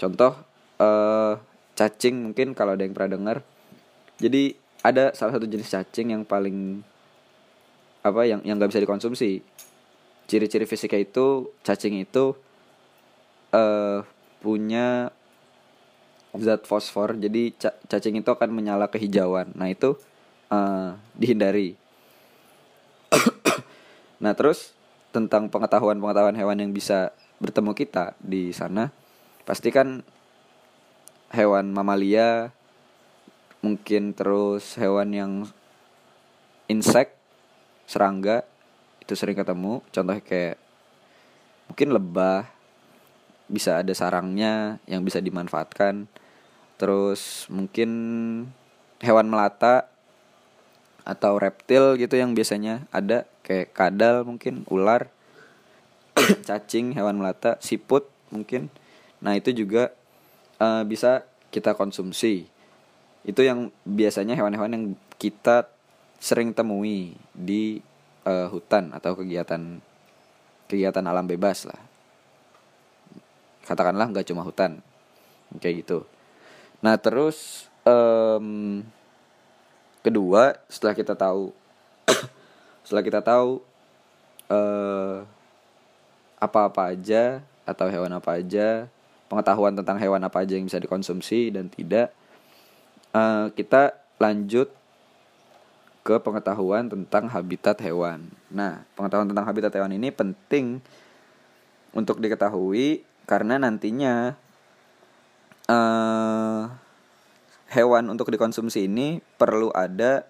Contoh 0.00 0.32
uh, 0.80 1.36
cacing 1.76 2.32
mungkin 2.32 2.56
kalau 2.56 2.72
ada 2.72 2.88
yang 2.88 2.96
pernah 2.96 3.12
dengar. 3.20 3.36
Jadi 4.16 4.56
ada 4.80 5.12
salah 5.12 5.36
satu 5.36 5.44
jenis 5.44 5.68
cacing 5.68 6.16
yang 6.16 6.24
paling 6.24 6.80
apa 8.00 8.24
yang 8.24 8.40
yang 8.40 8.56
nggak 8.56 8.72
bisa 8.72 8.80
dikonsumsi. 8.80 9.44
Ciri-ciri 10.24 10.64
fisiknya 10.64 11.04
itu 11.04 11.52
cacing 11.60 12.00
itu 12.00 12.32
uh, 13.52 14.00
punya 14.40 15.12
zat 16.40 16.64
fosfor. 16.64 17.20
Jadi 17.20 17.52
cacing 17.84 18.16
itu 18.16 18.32
akan 18.32 18.48
menyala 18.48 18.88
kehijauan. 18.88 19.52
Nah 19.52 19.68
itu 19.68 20.00
uh, 20.50 20.98
dihindari. 21.16 21.78
nah 24.22 24.32
terus 24.32 24.76
tentang 25.14 25.48
pengetahuan-pengetahuan 25.48 26.36
hewan 26.36 26.60
yang 26.60 26.72
bisa 26.76 27.16
bertemu 27.40 27.72
kita 27.76 28.16
di 28.20 28.52
sana 28.52 28.88
pasti 29.44 29.68
kan 29.68 30.00
hewan 31.32 31.72
mamalia 31.72 32.50
mungkin 33.60 34.16
terus 34.16 34.76
hewan 34.80 35.12
yang 35.12 35.32
insek 36.66 37.14
serangga 37.86 38.42
itu 39.00 39.14
sering 39.14 39.38
ketemu 39.38 39.80
contohnya 39.94 40.22
kayak 40.24 40.56
mungkin 41.70 41.88
lebah 41.94 42.50
bisa 43.46 43.78
ada 43.78 43.94
sarangnya 43.94 44.82
yang 44.90 45.06
bisa 45.06 45.22
dimanfaatkan 45.22 46.10
terus 46.76 47.46
mungkin 47.46 47.90
hewan 48.98 49.30
melata 49.30 49.86
atau 51.06 51.38
reptil 51.38 51.94
gitu 51.94 52.18
yang 52.18 52.34
biasanya 52.34 52.90
ada 52.90 53.30
kayak 53.46 53.70
kadal 53.70 54.26
mungkin 54.26 54.66
ular 54.66 55.06
cacing 56.48 56.90
hewan 56.98 57.22
melata 57.22 57.54
siput 57.62 58.10
mungkin. 58.34 58.66
Nah 59.22 59.38
itu 59.38 59.54
juga 59.54 59.94
uh, 60.58 60.82
bisa 60.82 61.22
kita 61.54 61.78
konsumsi. 61.78 62.50
Itu 63.22 63.46
yang 63.46 63.70
biasanya 63.86 64.34
hewan-hewan 64.34 64.74
yang 64.74 64.84
kita 65.16 65.70
sering 66.18 66.50
temui 66.50 67.14
di 67.30 67.78
uh, 68.26 68.50
hutan 68.50 68.90
atau 68.90 69.14
kegiatan 69.14 69.78
kegiatan 70.66 71.04
alam 71.06 71.30
bebas 71.30 71.70
lah. 71.70 71.78
Katakanlah 73.62 74.10
nggak 74.10 74.26
cuma 74.26 74.42
hutan 74.42 74.82
kayak 75.62 75.86
gitu. 75.86 76.02
Nah 76.82 76.98
terus 76.98 77.70
um, 77.86 78.82
kedua 80.06 80.54
setelah 80.70 80.94
kita 80.94 81.18
tahu 81.18 81.50
setelah 82.86 83.02
kita 83.02 83.18
tahu 83.18 83.58
uh, 84.46 85.26
apa-apa 86.38 86.94
aja 86.94 87.42
atau 87.66 87.90
hewan 87.90 88.14
apa 88.14 88.38
aja 88.38 88.86
pengetahuan 89.26 89.74
tentang 89.74 89.98
hewan 89.98 90.22
apa 90.22 90.46
aja 90.46 90.54
yang 90.54 90.70
bisa 90.70 90.78
dikonsumsi 90.78 91.50
dan 91.50 91.66
tidak 91.66 92.14
uh, 93.10 93.50
kita 93.50 93.98
lanjut 94.22 94.70
ke 96.06 96.22
pengetahuan 96.22 96.86
tentang 96.86 97.26
habitat 97.26 97.82
hewan. 97.82 98.30
Nah, 98.46 98.86
pengetahuan 98.94 99.26
tentang 99.26 99.42
habitat 99.42 99.74
hewan 99.74 99.90
ini 99.90 100.14
penting 100.14 100.78
untuk 101.90 102.22
diketahui 102.22 103.02
karena 103.26 103.58
nantinya 103.58 104.38
uh, 105.66 106.70
hewan 107.76 108.08
untuk 108.08 108.32
dikonsumsi 108.32 108.88
ini 108.88 109.20
perlu 109.36 109.68
ada 109.76 110.24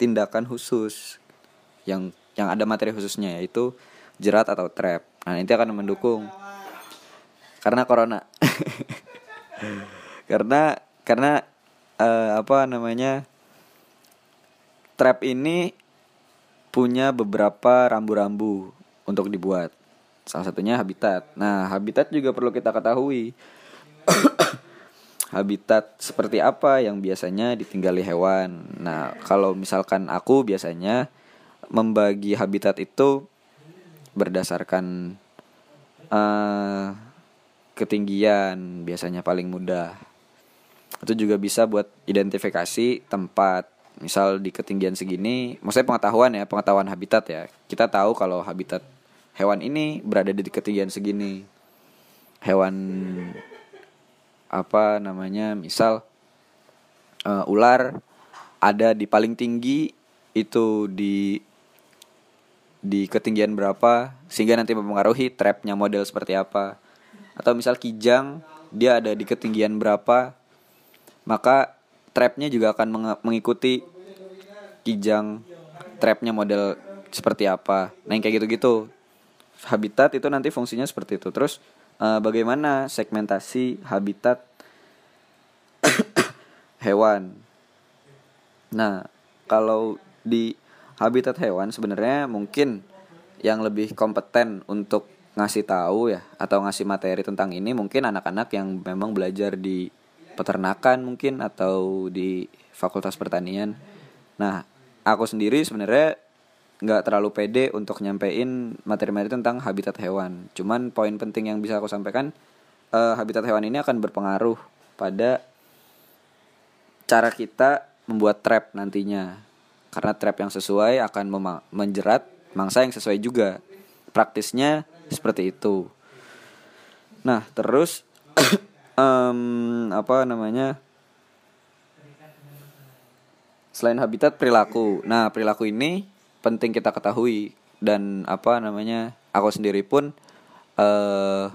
tindakan 0.00 0.48
khusus 0.48 1.20
yang 1.84 2.08
yang 2.32 2.48
ada 2.48 2.64
materi 2.64 2.96
khususnya 2.96 3.36
yaitu 3.36 3.76
jerat 4.16 4.48
atau 4.48 4.72
trap. 4.72 5.04
Nah, 5.28 5.36
nanti 5.36 5.52
akan 5.52 5.76
mendukung 5.76 6.24
karena 7.60 7.84
corona. 7.84 8.24
karena 10.30 10.80
karena 11.04 11.44
uh, 12.00 12.40
apa 12.40 12.64
namanya? 12.64 13.28
Trap 14.96 15.24
ini 15.24 15.72
punya 16.68 17.08
beberapa 17.12 17.88
rambu-rambu 17.88 18.72
untuk 19.08 19.32
dibuat. 19.32 19.72
Salah 20.28 20.48
satunya 20.48 20.76
habitat. 20.76 21.24
Nah, 21.36 21.68
habitat 21.72 22.12
juga 22.12 22.36
perlu 22.36 22.52
kita 22.52 22.68
ketahui. 22.68 23.32
Habitat 25.30 25.94
seperti 26.02 26.42
apa 26.42 26.82
yang 26.82 26.98
biasanya 26.98 27.54
ditinggali 27.54 28.02
hewan. 28.02 28.66
Nah, 28.82 29.14
kalau 29.22 29.54
misalkan 29.54 30.10
aku 30.10 30.42
biasanya 30.42 31.06
membagi 31.70 32.34
habitat 32.34 32.82
itu 32.82 33.30
berdasarkan 34.18 35.14
uh, 36.10 36.98
ketinggian, 37.78 38.82
biasanya 38.82 39.22
paling 39.22 39.46
mudah. 39.46 39.94
Itu 41.00 41.14
juga 41.14 41.38
bisa 41.38 41.64
buat 41.64 41.86
identifikasi 42.10 43.06
tempat. 43.06 43.70
Misal 44.00 44.40
di 44.40 44.48
ketinggian 44.48 44.96
segini, 44.96 45.60
maksudnya 45.60 45.84
pengetahuan 45.92 46.32
ya, 46.32 46.48
pengetahuan 46.48 46.88
habitat 46.88 47.24
ya. 47.28 47.46
Kita 47.68 47.84
tahu 47.84 48.16
kalau 48.16 48.40
habitat 48.40 48.80
hewan 49.36 49.60
ini 49.60 50.00
berada 50.00 50.32
di 50.32 50.42
ketinggian 50.42 50.88
segini. 50.88 51.44
Hewan 52.40 52.72
apa 54.50 54.98
namanya 54.98 55.54
misal 55.54 56.02
uh, 57.22 57.46
ular 57.46 58.02
ada 58.58 58.92
di 58.92 59.06
paling 59.06 59.38
tinggi 59.38 59.94
itu 60.34 60.90
di 60.90 61.40
di 62.80 63.04
ketinggian 63.06 63.54
berapa 63.54 64.10
sehingga 64.26 64.56
nanti 64.56 64.74
mempengaruhi 64.74 65.30
trapnya 65.32 65.78
model 65.78 66.02
seperti 66.02 66.34
apa. 66.34 66.76
Atau 67.38 67.56
misal 67.56 67.78
kijang 67.78 68.42
dia 68.74 69.00
ada 69.00 69.14
di 69.14 69.24
ketinggian 69.24 69.78
berapa 69.78 70.34
maka 71.24 71.78
trapnya 72.10 72.50
juga 72.50 72.74
akan 72.74 73.18
mengikuti 73.22 73.86
kijang 74.82 75.44
trapnya 76.02 76.34
model 76.34 76.74
seperti 77.12 77.46
apa. 77.46 77.92
Nah 78.08 78.16
yang 78.16 78.22
kayak 78.24 78.42
gitu-gitu. 78.42 78.88
Habitat 79.60 80.16
itu 80.16 80.24
nanti 80.32 80.48
fungsinya 80.48 80.88
seperti 80.88 81.20
itu. 81.20 81.28
Terus 81.28 81.60
uh, 82.00 82.18
bagaimana 82.18 82.88
segmentasi 82.88 83.84
habitat 83.84 84.42
hewan. 86.86 87.36
Nah, 88.72 89.06
kalau 89.46 90.00
di 90.24 90.56
habitat 90.96 91.36
hewan 91.40 91.70
sebenarnya 91.70 92.26
mungkin 92.26 92.82
yang 93.40 93.64
lebih 93.64 93.92
kompeten 93.96 94.64
untuk 94.68 95.08
ngasih 95.38 95.64
tahu 95.64 96.12
ya 96.12 96.20
atau 96.36 96.60
ngasih 96.60 96.84
materi 96.84 97.22
tentang 97.24 97.54
ini 97.54 97.72
mungkin 97.72 98.04
anak-anak 98.04 98.52
yang 98.52 98.82
memang 98.82 99.16
belajar 99.16 99.56
di 99.56 99.88
peternakan 100.36 101.06
mungkin 101.06 101.40
atau 101.40 102.08
di 102.12 102.48
fakultas 102.72 103.16
pertanian. 103.16 103.76
Nah, 104.36 104.64
aku 105.04 105.24
sendiri 105.24 105.60
sebenarnya 105.64 106.16
nggak 106.80 107.04
terlalu 107.04 107.28
pede 107.28 107.68
untuk 107.76 108.00
nyampein 108.00 108.76
materi-materi 108.88 109.36
tentang 109.36 109.60
habitat 109.60 110.00
hewan. 110.00 110.48
Cuman 110.56 110.88
poin 110.88 111.12
penting 111.20 111.52
yang 111.52 111.60
bisa 111.60 111.76
aku 111.76 111.92
sampaikan, 111.92 112.32
uh, 112.96 113.14
habitat 113.20 113.44
hewan 113.44 113.68
ini 113.68 113.84
akan 113.84 114.00
berpengaruh 114.00 114.56
pada 114.96 115.44
cara 117.04 117.28
kita 117.28 117.84
membuat 118.08 118.40
trap 118.40 118.72
nantinya. 118.72 119.44
Karena 119.92 120.16
trap 120.16 120.36
yang 120.40 120.52
sesuai 120.54 121.04
akan 121.04 121.26
menjerat 121.68 122.24
mangsa 122.56 122.86
yang 122.86 122.94
sesuai 122.94 123.18
juga. 123.20 123.60
Praktisnya 124.10 124.88
seperti 125.12 125.52
itu. 125.54 125.86
Nah, 127.22 127.44
terus 127.52 128.02
um, 128.98 129.90
apa 129.92 130.24
namanya? 130.24 130.80
Selain 133.70 133.98
habitat 134.02 134.38
perilaku. 134.38 135.02
Nah, 135.06 135.30
perilaku 135.30 135.70
ini 135.70 136.09
penting 136.40 136.74
kita 136.74 136.92
ketahui. 136.92 137.54
Dan 137.80 138.28
apa 138.28 138.60
namanya 138.60 139.16
aku 139.32 139.48
sendiri 139.48 139.80
pun 139.80 140.12
uh, 140.76 141.48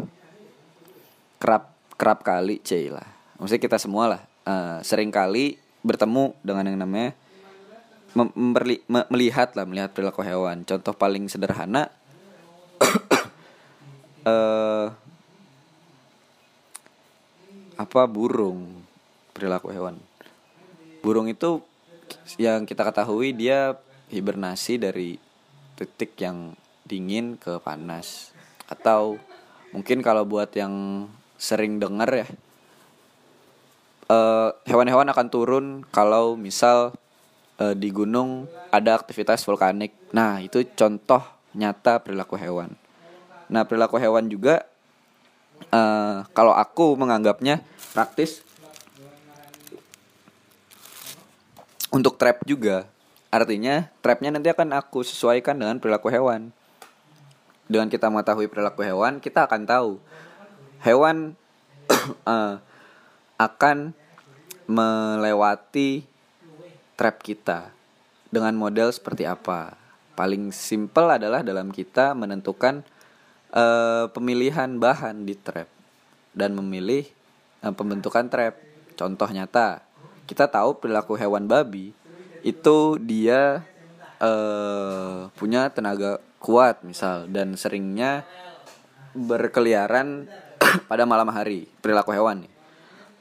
kerap 1.38 1.70
kerap 1.96 2.26
kali 2.26 2.58
cai 2.66 2.90
lah. 2.90 3.06
Maksudnya 3.38 3.62
kita 3.62 3.78
semua 3.78 4.10
lah 4.10 4.22
uh, 4.48 4.80
sering 4.82 5.14
kali 5.14 5.62
bertemu 5.86 6.34
dengan 6.42 6.66
yang 6.66 6.80
namanya 6.82 7.14
memperli, 8.16 8.80
me, 8.88 9.04
melihat 9.12 9.52
lah 9.54 9.68
melihat 9.68 9.92
perilaku 9.92 10.26
hewan. 10.26 10.64
Contoh 10.64 10.96
paling 10.96 11.28
sederhana 11.28 11.92
uh, 14.26 14.90
apa 17.84 18.02
burung 18.08 18.82
perilaku 19.36 19.70
hewan. 19.70 20.00
Burung 21.04 21.30
itu 21.30 21.62
yang 22.40 22.66
kita 22.66 22.88
ketahui 22.88 23.36
dia 23.36 23.76
hibernasi 24.16 24.80
dari 24.80 25.20
titik 25.76 26.16
yang 26.24 26.56
dingin 26.88 27.36
ke 27.36 27.60
panas. 27.60 28.32
Atau 28.72 29.20
mungkin 29.76 30.00
kalau 30.00 30.24
buat 30.24 30.56
yang 30.56 31.06
sering 31.36 31.84
dengar 31.84 32.08
ya 32.08 32.28
eh, 34.08 34.50
hewan-hewan 34.72 35.12
akan 35.12 35.28
turun 35.28 35.66
kalau 35.92 36.40
misal 36.40 36.96
uh, 37.60 37.76
di 37.76 37.90
gunung 37.92 38.48
ada 38.72 38.96
aktivitas 39.00 39.44
vulkanik. 39.44 39.96
Nah 40.12 40.44
itu 40.44 40.64
contoh 40.76 41.24
nyata 41.56 42.04
perilaku 42.04 42.36
hewan. 42.36 42.76
Nah 43.48 43.64
perilaku 43.64 44.00
hewan 44.02 44.28
juga 44.28 44.66
uh, 45.72 46.26
kalau 46.36 46.52
aku 46.52 46.98
menganggapnya 47.00 47.64
praktis 47.96 48.44
untuk 51.94 52.20
trap 52.20 52.44
juga 52.44 52.84
Artinya 53.36 53.92
trapnya 54.00 54.32
nanti 54.32 54.48
akan 54.48 54.72
aku 54.72 55.04
sesuaikan 55.04 55.60
dengan 55.60 55.76
perilaku 55.76 56.08
hewan. 56.08 56.56
Dengan 57.68 57.92
kita 57.92 58.08
mengetahui 58.08 58.48
perilaku 58.48 58.80
hewan, 58.80 59.20
kita 59.20 59.44
akan 59.44 59.68
tahu 59.68 60.00
hewan 60.80 61.36
uh, 62.24 62.56
akan 63.52 63.92
melewati 64.72 66.08
trap 66.96 67.20
kita 67.20 67.76
dengan 68.32 68.56
model 68.56 68.96
seperti 68.96 69.28
apa. 69.28 69.76
Paling 70.16 70.56
simple 70.56 71.12
adalah 71.12 71.44
dalam 71.44 71.76
kita 71.76 72.16
menentukan 72.16 72.88
uh, 73.52 74.08
pemilihan 74.16 74.80
bahan 74.80 75.28
di 75.28 75.36
trap 75.36 75.68
dan 76.32 76.56
memilih 76.56 77.04
uh, 77.68 77.76
pembentukan 77.76 78.32
trap. 78.32 78.56
Contoh 78.96 79.28
nyata, 79.28 79.84
kita 80.24 80.48
tahu 80.48 80.80
perilaku 80.80 81.20
hewan 81.20 81.52
babi 81.52 81.92
itu 82.46 83.02
dia 83.02 83.66
uh, 84.22 85.34
punya 85.34 85.74
tenaga 85.74 86.22
kuat 86.38 86.86
misal. 86.86 87.26
Dan 87.26 87.58
seringnya 87.58 88.22
berkeliaran 89.18 90.30
pada 90.92 91.10
malam 91.10 91.26
hari 91.34 91.66
perilaku 91.82 92.14
hewan 92.14 92.46
nih. 92.46 92.54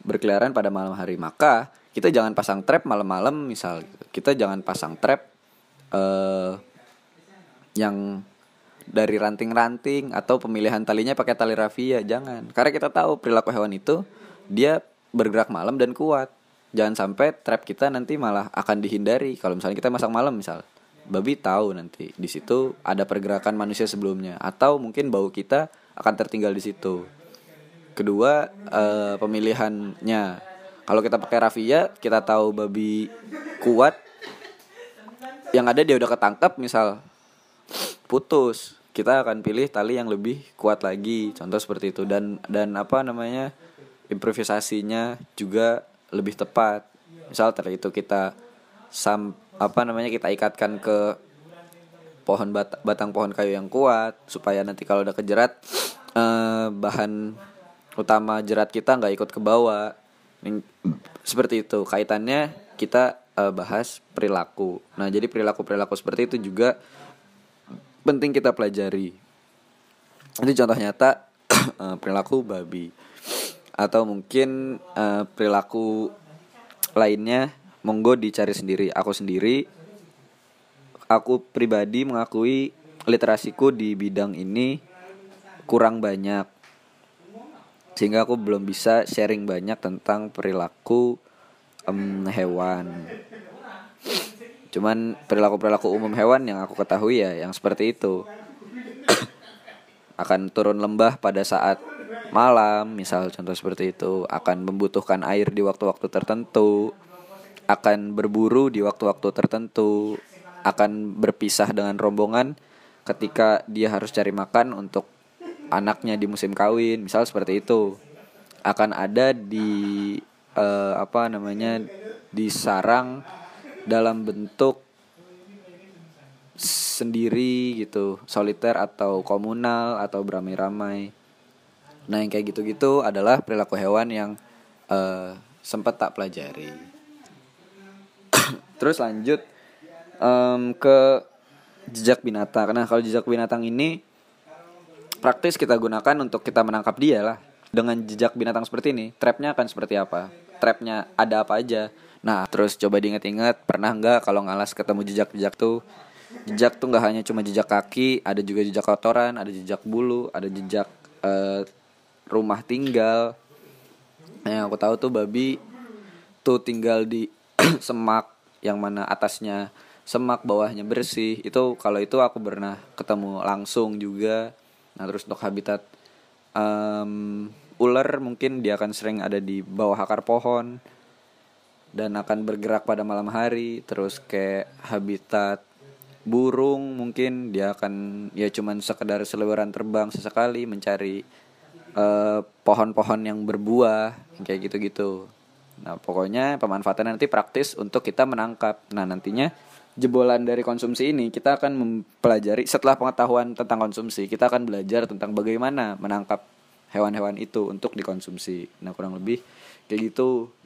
Berkeliaran 0.05 0.53
pada 0.53 0.69
malam 0.69 0.93
hari. 0.93 1.17
Maka 1.17 1.73
kita 1.97 2.13
jangan 2.13 2.37
pasang 2.37 2.61
trap 2.61 2.85
malam-malam 2.85 3.49
misal. 3.49 3.81
Kita 4.13 4.37
jangan 4.37 4.61
pasang 4.61 5.01
trap 5.01 5.25
uh, 5.97 6.61
yang 7.73 8.21
dari 8.85 9.17
ranting-ranting 9.17 10.13
atau 10.13 10.37
pemilihan 10.37 10.85
talinya 10.85 11.17
pakai 11.17 11.33
tali 11.33 11.57
rafia. 11.57 12.05
Jangan. 12.05 12.53
Karena 12.53 12.71
kita 12.77 12.93
tahu 12.93 13.17
perilaku 13.17 13.49
hewan 13.57 13.73
itu 13.73 14.05
dia 14.53 14.85
bergerak 15.17 15.49
malam 15.49 15.81
dan 15.81 15.97
kuat 15.97 16.29
jangan 16.75 16.95
sampai 16.99 17.31
trap 17.39 17.63
kita 17.63 17.89
nanti 17.89 18.19
malah 18.19 18.51
akan 18.51 18.83
dihindari. 18.83 19.39
Kalau 19.39 19.55
misalnya 19.55 19.79
kita 19.79 19.95
masak 19.95 20.11
malam 20.11 20.35
misal. 20.35 20.67
Babi 21.07 21.39
tahu 21.39 21.77
nanti 21.77 22.11
di 22.17 22.29
situ 22.29 22.75
ada 22.83 23.07
pergerakan 23.07 23.55
manusia 23.55 23.87
sebelumnya. 23.87 24.37
Atau 24.43 24.83
mungkin 24.83 25.15
bau 25.15 25.31
kita 25.31 25.71
akan 25.95 26.15
tertinggal 26.19 26.51
di 26.51 26.61
situ. 26.61 27.07
Kedua 27.95 28.51
uh, 28.75 29.15
pemilihannya. 29.23 30.25
Kalau 30.85 31.01
kita 31.01 31.17
pakai 31.23 31.39
rafia 31.47 31.95
kita 32.03 32.27
tahu 32.27 32.51
babi 32.51 33.07
kuat. 33.63 33.95
Yang 35.55 35.67
ada 35.71 35.81
dia 35.87 35.97
udah 35.97 36.11
ketangkep 36.11 36.53
misal. 36.59 36.99
Putus. 38.11 38.83
Kita 38.91 39.27
akan 39.27 39.43
pilih 39.43 39.67
tali 39.71 39.99
yang 39.99 40.11
lebih 40.11 40.43
kuat 40.59 40.83
lagi. 40.83 41.31
Contoh 41.39 41.59
seperti 41.63 41.95
itu. 41.95 42.03
Dan 42.03 42.43
dan 42.51 42.75
apa 42.75 43.07
namanya 43.07 43.55
improvisasinya 44.11 45.21
juga 45.39 45.94
lebih 46.13 46.35
tepat. 46.37 46.85
Misal 47.31 47.55
tadi 47.57 47.79
itu 47.79 47.89
kita 47.89 48.35
sam 48.91 49.35
apa 49.59 49.87
namanya 49.87 50.11
kita 50.11 50.31
ikatkan 50.35 50.83
ke 50.83 51.19
pohon 52.25 52.51
bat 52.51 52.81
batang 52.83 53.13
pohon 53.13 53.31
kayu 53.31 53.55
yang 53.55 53.69
kuat 53.69 54.17
supaya 54.27 54.65
nanti 54.65 54.89
kalau 54.89 55.05
udah 55.05 55.13
kejerat 55.13 55.61
eh, 56.19 56.69
bahan 56.73 57.37
utama 57.95 58.43
jerat 58.43 58.73
kita 58.75 58.99
nggak 58.99 59.15
ikut 59.15 59.31
ke 59.31 59.41
bawah. 59.41 59.95
Seperti 61.25 61.65
itu. 61.65 61.89
Kaitannya 61.89 62.53
kita 62.77 63.21
eh, 63.39 63.53
bahas 63.55 64.01
perilaku. 64.13 64.83
Nah 64.99 65.09
jadi 65.09 65.31
perilaku 65.31 65.63
perilaku 65.63 65.95
seperti 65.97 66.29
itu 66.29 66.37
juga 66.41 66.77
penting 68.05 68.35
kita 68.35 68.53
pelajari. 68.53 69.15
Ini 70.35 70.53
contoh 70.53 70.77
nyata 70.77 71.11
eh, 71.85 71.97
perilaku 72.01 72.43
babi 72.43 73.14
atau 73.75 74.07
mungkin 74.07 74.79
eh, 74.95 75.23
perilaku 75.35 76.15
lainnya 76.95 77.51
monggo 77.83 78.15
dicari 78.15 78.55
sendiri. 78.55 78.89
Aku 78.95 79.11
sendiri 79.11 79.67
aku 81.11 81.43
pribadi 81.43 82.07
mengakui 82.07 82.73
literasiku 83.05 83.75
di 83.75 83.93
bidang 83.99 84.33
ini 84.33 84.81
kurang 85.69 86.01
banyak. 86.01 86.49
Sehingga 87.95 88.27
aku 88.27 88.35
belum 88.35 88.67
bisa 88.67 89.07
sharing 89.07 89.47
banyak 89.47 89.79
tentang 89.79 90.31
perilaku 90.31 91.19
em, 91.87 92.27
hewan. 92.27 93.07
Cuman 94.75 95.15
perilaku 95.31 95.63
perilaku 95.63 95.89
umum 95.95 96.11
hewan 96.19 96.43
yang 96.51 96.59
aku 96.59 96.75
ketahui 96.75 97.23
ya 97.23 97.31
yang 97.39 97.55
seperti 97.55 97.95
itu. 97.95 98.27
Akan 100.23 100.51
turun 100.51 100.83
lembah 100.83 101.23
pada 101.23 101.47
saat 101.47 101.79
malam, 102.33 102.97
misal 102.99 103.31
contoh 103.31 103.55
seperti 103.55 103.95
itu, 103.95 104.27
akan 104.29 104.67
membutuhkan 104.67 105.23
air 105.23 105.49
di 105.53 105.63
waktu-waktu 105.63 106.07
tertentu, 106.11 106.93
akan 107.69 108.13
berburu 108.19 108.69
di 108.69 108.81
waktu-waktu 108.85 109.29
tertentu, 109.33 110.19
akan 110.65 111.21
berpisah 111.21 111.71
dengan 111.73 111.97
rombongan 112.01 112.57
ketika 113.05 113.61
dia 113.69 113.93
harus 113.93 114.11
cari 114.13 114.33
makan 114.33 114.73
untuk 114.77 115.05
anaknya 115.73 116.17
di 116.17 116.27
musim 116.29 116.53
kawin, 116.57 117.05
misal 117.05 117.25
seperti 117.29 117.61
itu. 117.63 117.97
Akan 118.65 118.93
ada 118.97 119.33
di 119.37 120.17
eh, 120.57 120.95
apa 120.97 121.29
namanya 121.29 121.83
di 122.33 122.47
sarang 122.49 123.23
dalam 123.85 124.25
bentuk 124.25 124.81
sendiri 126.57 127.75
gitu, 127.83 128.23
soliter 128.31 128.79
atau 128.79 129.21
komunal 129.27 129.99
atau 130.01 130.23
beramai-ramai. 130.23 131.11
Nah, 132.05 132.21
yang 132.21 132.29
kayak 132.29 132.53
gitu-gitu 132.53 133.01
adalah 133.01 133.41
perilaku 133.41 133.77
hewan 133.81 134.09
yang 134.13 134.31
eh, 134.93 135.33
sempat 135.65 135.97
tak 135.97 136.13
pelajari. 136.13 136.69
Terus 138.81 139.01
lanjut 139.01 139.41
em, 140.21 140.77
ke 140.77 140.99
jejak 141.89 142.21
binatang. 142.21 142.73
Nah, 142.77 142.85
kalau 142.85 143.01
jejak 143.01 143.25
binatang 143.25 143.65
ini 143.65 144.05
praktis 145.25 145.57
kita 145.57 145.73
gunakan 145.81 146.17
untuk 146.21 146.45
kita 146.45 146.61
menangkap 146.61 146.97
dia 147.01 147.25
lah. 147.25 147.39
Dengan 147.75 147.99
jejak 148.07 148.39
binatang 148.39 148.63
seperti 148.63 148.95
ini, 148.95 149.11
trapnya 149.19 149.51
akan 149.51 149.67
seperti 149.67 149.99
apa? 149.99 150.31
Trapnya 150.63 151.11
ada 151.19 151.43
apa 151.43 151.59
aja? 151.59 151.91
Nah, 152.23 152.47
terus 152.47 152.79
coba 152.79 153.03
diingat-ingat, 153.03 153.67
pernah 153.67 153.91
nggak 153.91 154.23
kalau 154.23 154.47
ngalas 154.47 154.71
ketemu 154.71 155.03
jejak-jejak 155.03 155.59
tuh? 155.59 155.83
Jejak 156.47 156.79
tuh 156.79 156.87
nggak 156.87 157.03
hanya 157.03 157.23
cuma 157.27 157.43
jejak 157.43 157.67
kaki, 157.67 158.23
ada 158.23 158.39
juga 158.47 158.63
jejak 158.63 158.87
kotoran, 158.87 159.35
ada 159.35 159.51
jejak 159.51 159.83
bulu, 159.83 160.31
ada 160.31 160.47
jejak 160.47 160.87
eh, 161.27 161.67
rumah 162.29 162.61
tinggal. 162.65 163.37
Yang 164.45 164.65
aku 164.69 164.77
tahu 164.77 164.95
tuh 165.01 165.11
babi 165.13 165.57
tuh 166.45 166.61
tinggal 166.61 167.09
di 167.09 167.33
semak 167.87 168.29
yang 168.61 168.77
mana 168.81 169.09
atasnya 169.09 169.73
semak 170.05 170.45
bawahnya 170.45 170.85
bersih. 170.85 171.41
Itu 171.41 171.77
kalau 171.81 172.01
itu 172.01 172.21
aku 172.21 172.39
pernah 172.41 172.77
ketemu 172.95 173.41
langsung 173.41 173.97
juga. 173.97 174.53
Nah 175.01 175.05
terus 175.09 175.25
untuk 175.25 175.41
habitat 175.41 175.81
em, 176.53 177.49
ular 177.81 178.09
mungkin 178.21 178.61
dia 178.61 178.77
akan 178.77 178.93
sering 178.93 179.19
ada 179.25 179.41
di 179.41 179.65
bawah 179.65 179.99
akar 179.99 180.23
pohon 180.23 180.79
dan 181.95 182.15
akan 182.21 182.45
bergerak 182.45 182.85
pada 182.85 183.03
malam 183.03 183.33
hari. 183.33 183.81
Terus 183.89 184.21
kayak 184.21 184.69
habitat 184.85 185.65
burung 186.25 186.97
mungkin 186.97 187.53
dia 187.53 187.77
akan 187.77 188.29
ya 188.33 188.49
cuman 188.49 188.81
sekedar 188.81 189.21
seliweran 189.29 189.69
terbang 189.69 190.09
sesekali 190.09 190.65
mencari 190.65 191.21
eh, 191.95 192.41
pohon-pohon 192.45 193.21
yang 193.25 193.43
berbuah 193.47 194.15
kayak 194.43 194.71
gitu-gitu. 194.71 195.27
Nah 195.83 195.99
pokoknya 195.99 196.63
pemanfaatannya 196.63 197.19
nanti 197.19 197.27
praktis 197.27 197.75
untuk 197.75 198.07
kita 198.07 198.23
menangkap. 198.29 198.79
Nah 198.95 199.03
nantinya 199.03 199.51
jebolan 199.99 200.47
dari 200.47 200.63
konsumsi 200.63 201.11
ini 201.11 201.31
kita 201.31 201.59
akan 201.59 201.73
mempelajari 201.75 202.67
setelah 202.67 202.99
pengetahuan 202.99 203.55
tentang 203.55 203.79
konsumsi 203.79 204.27
kita 204.27 204.51
akan 204.51 204.67
belajar 204.67 205.07
tentang 205.07 205.31
bagaimana 205.35 205.95
menangkap 205.99 206.43
hewan-hewan 206.95 207.35
itu 207.43 207.67
untuk 207.67 207.99
dikonsumsi. 207.99 208.71
Nah 208.87 208.95
kurang 208.95 209.19
lebih 209.19 209.43
kayak 209.91 210.15
gitu 210.15 210.55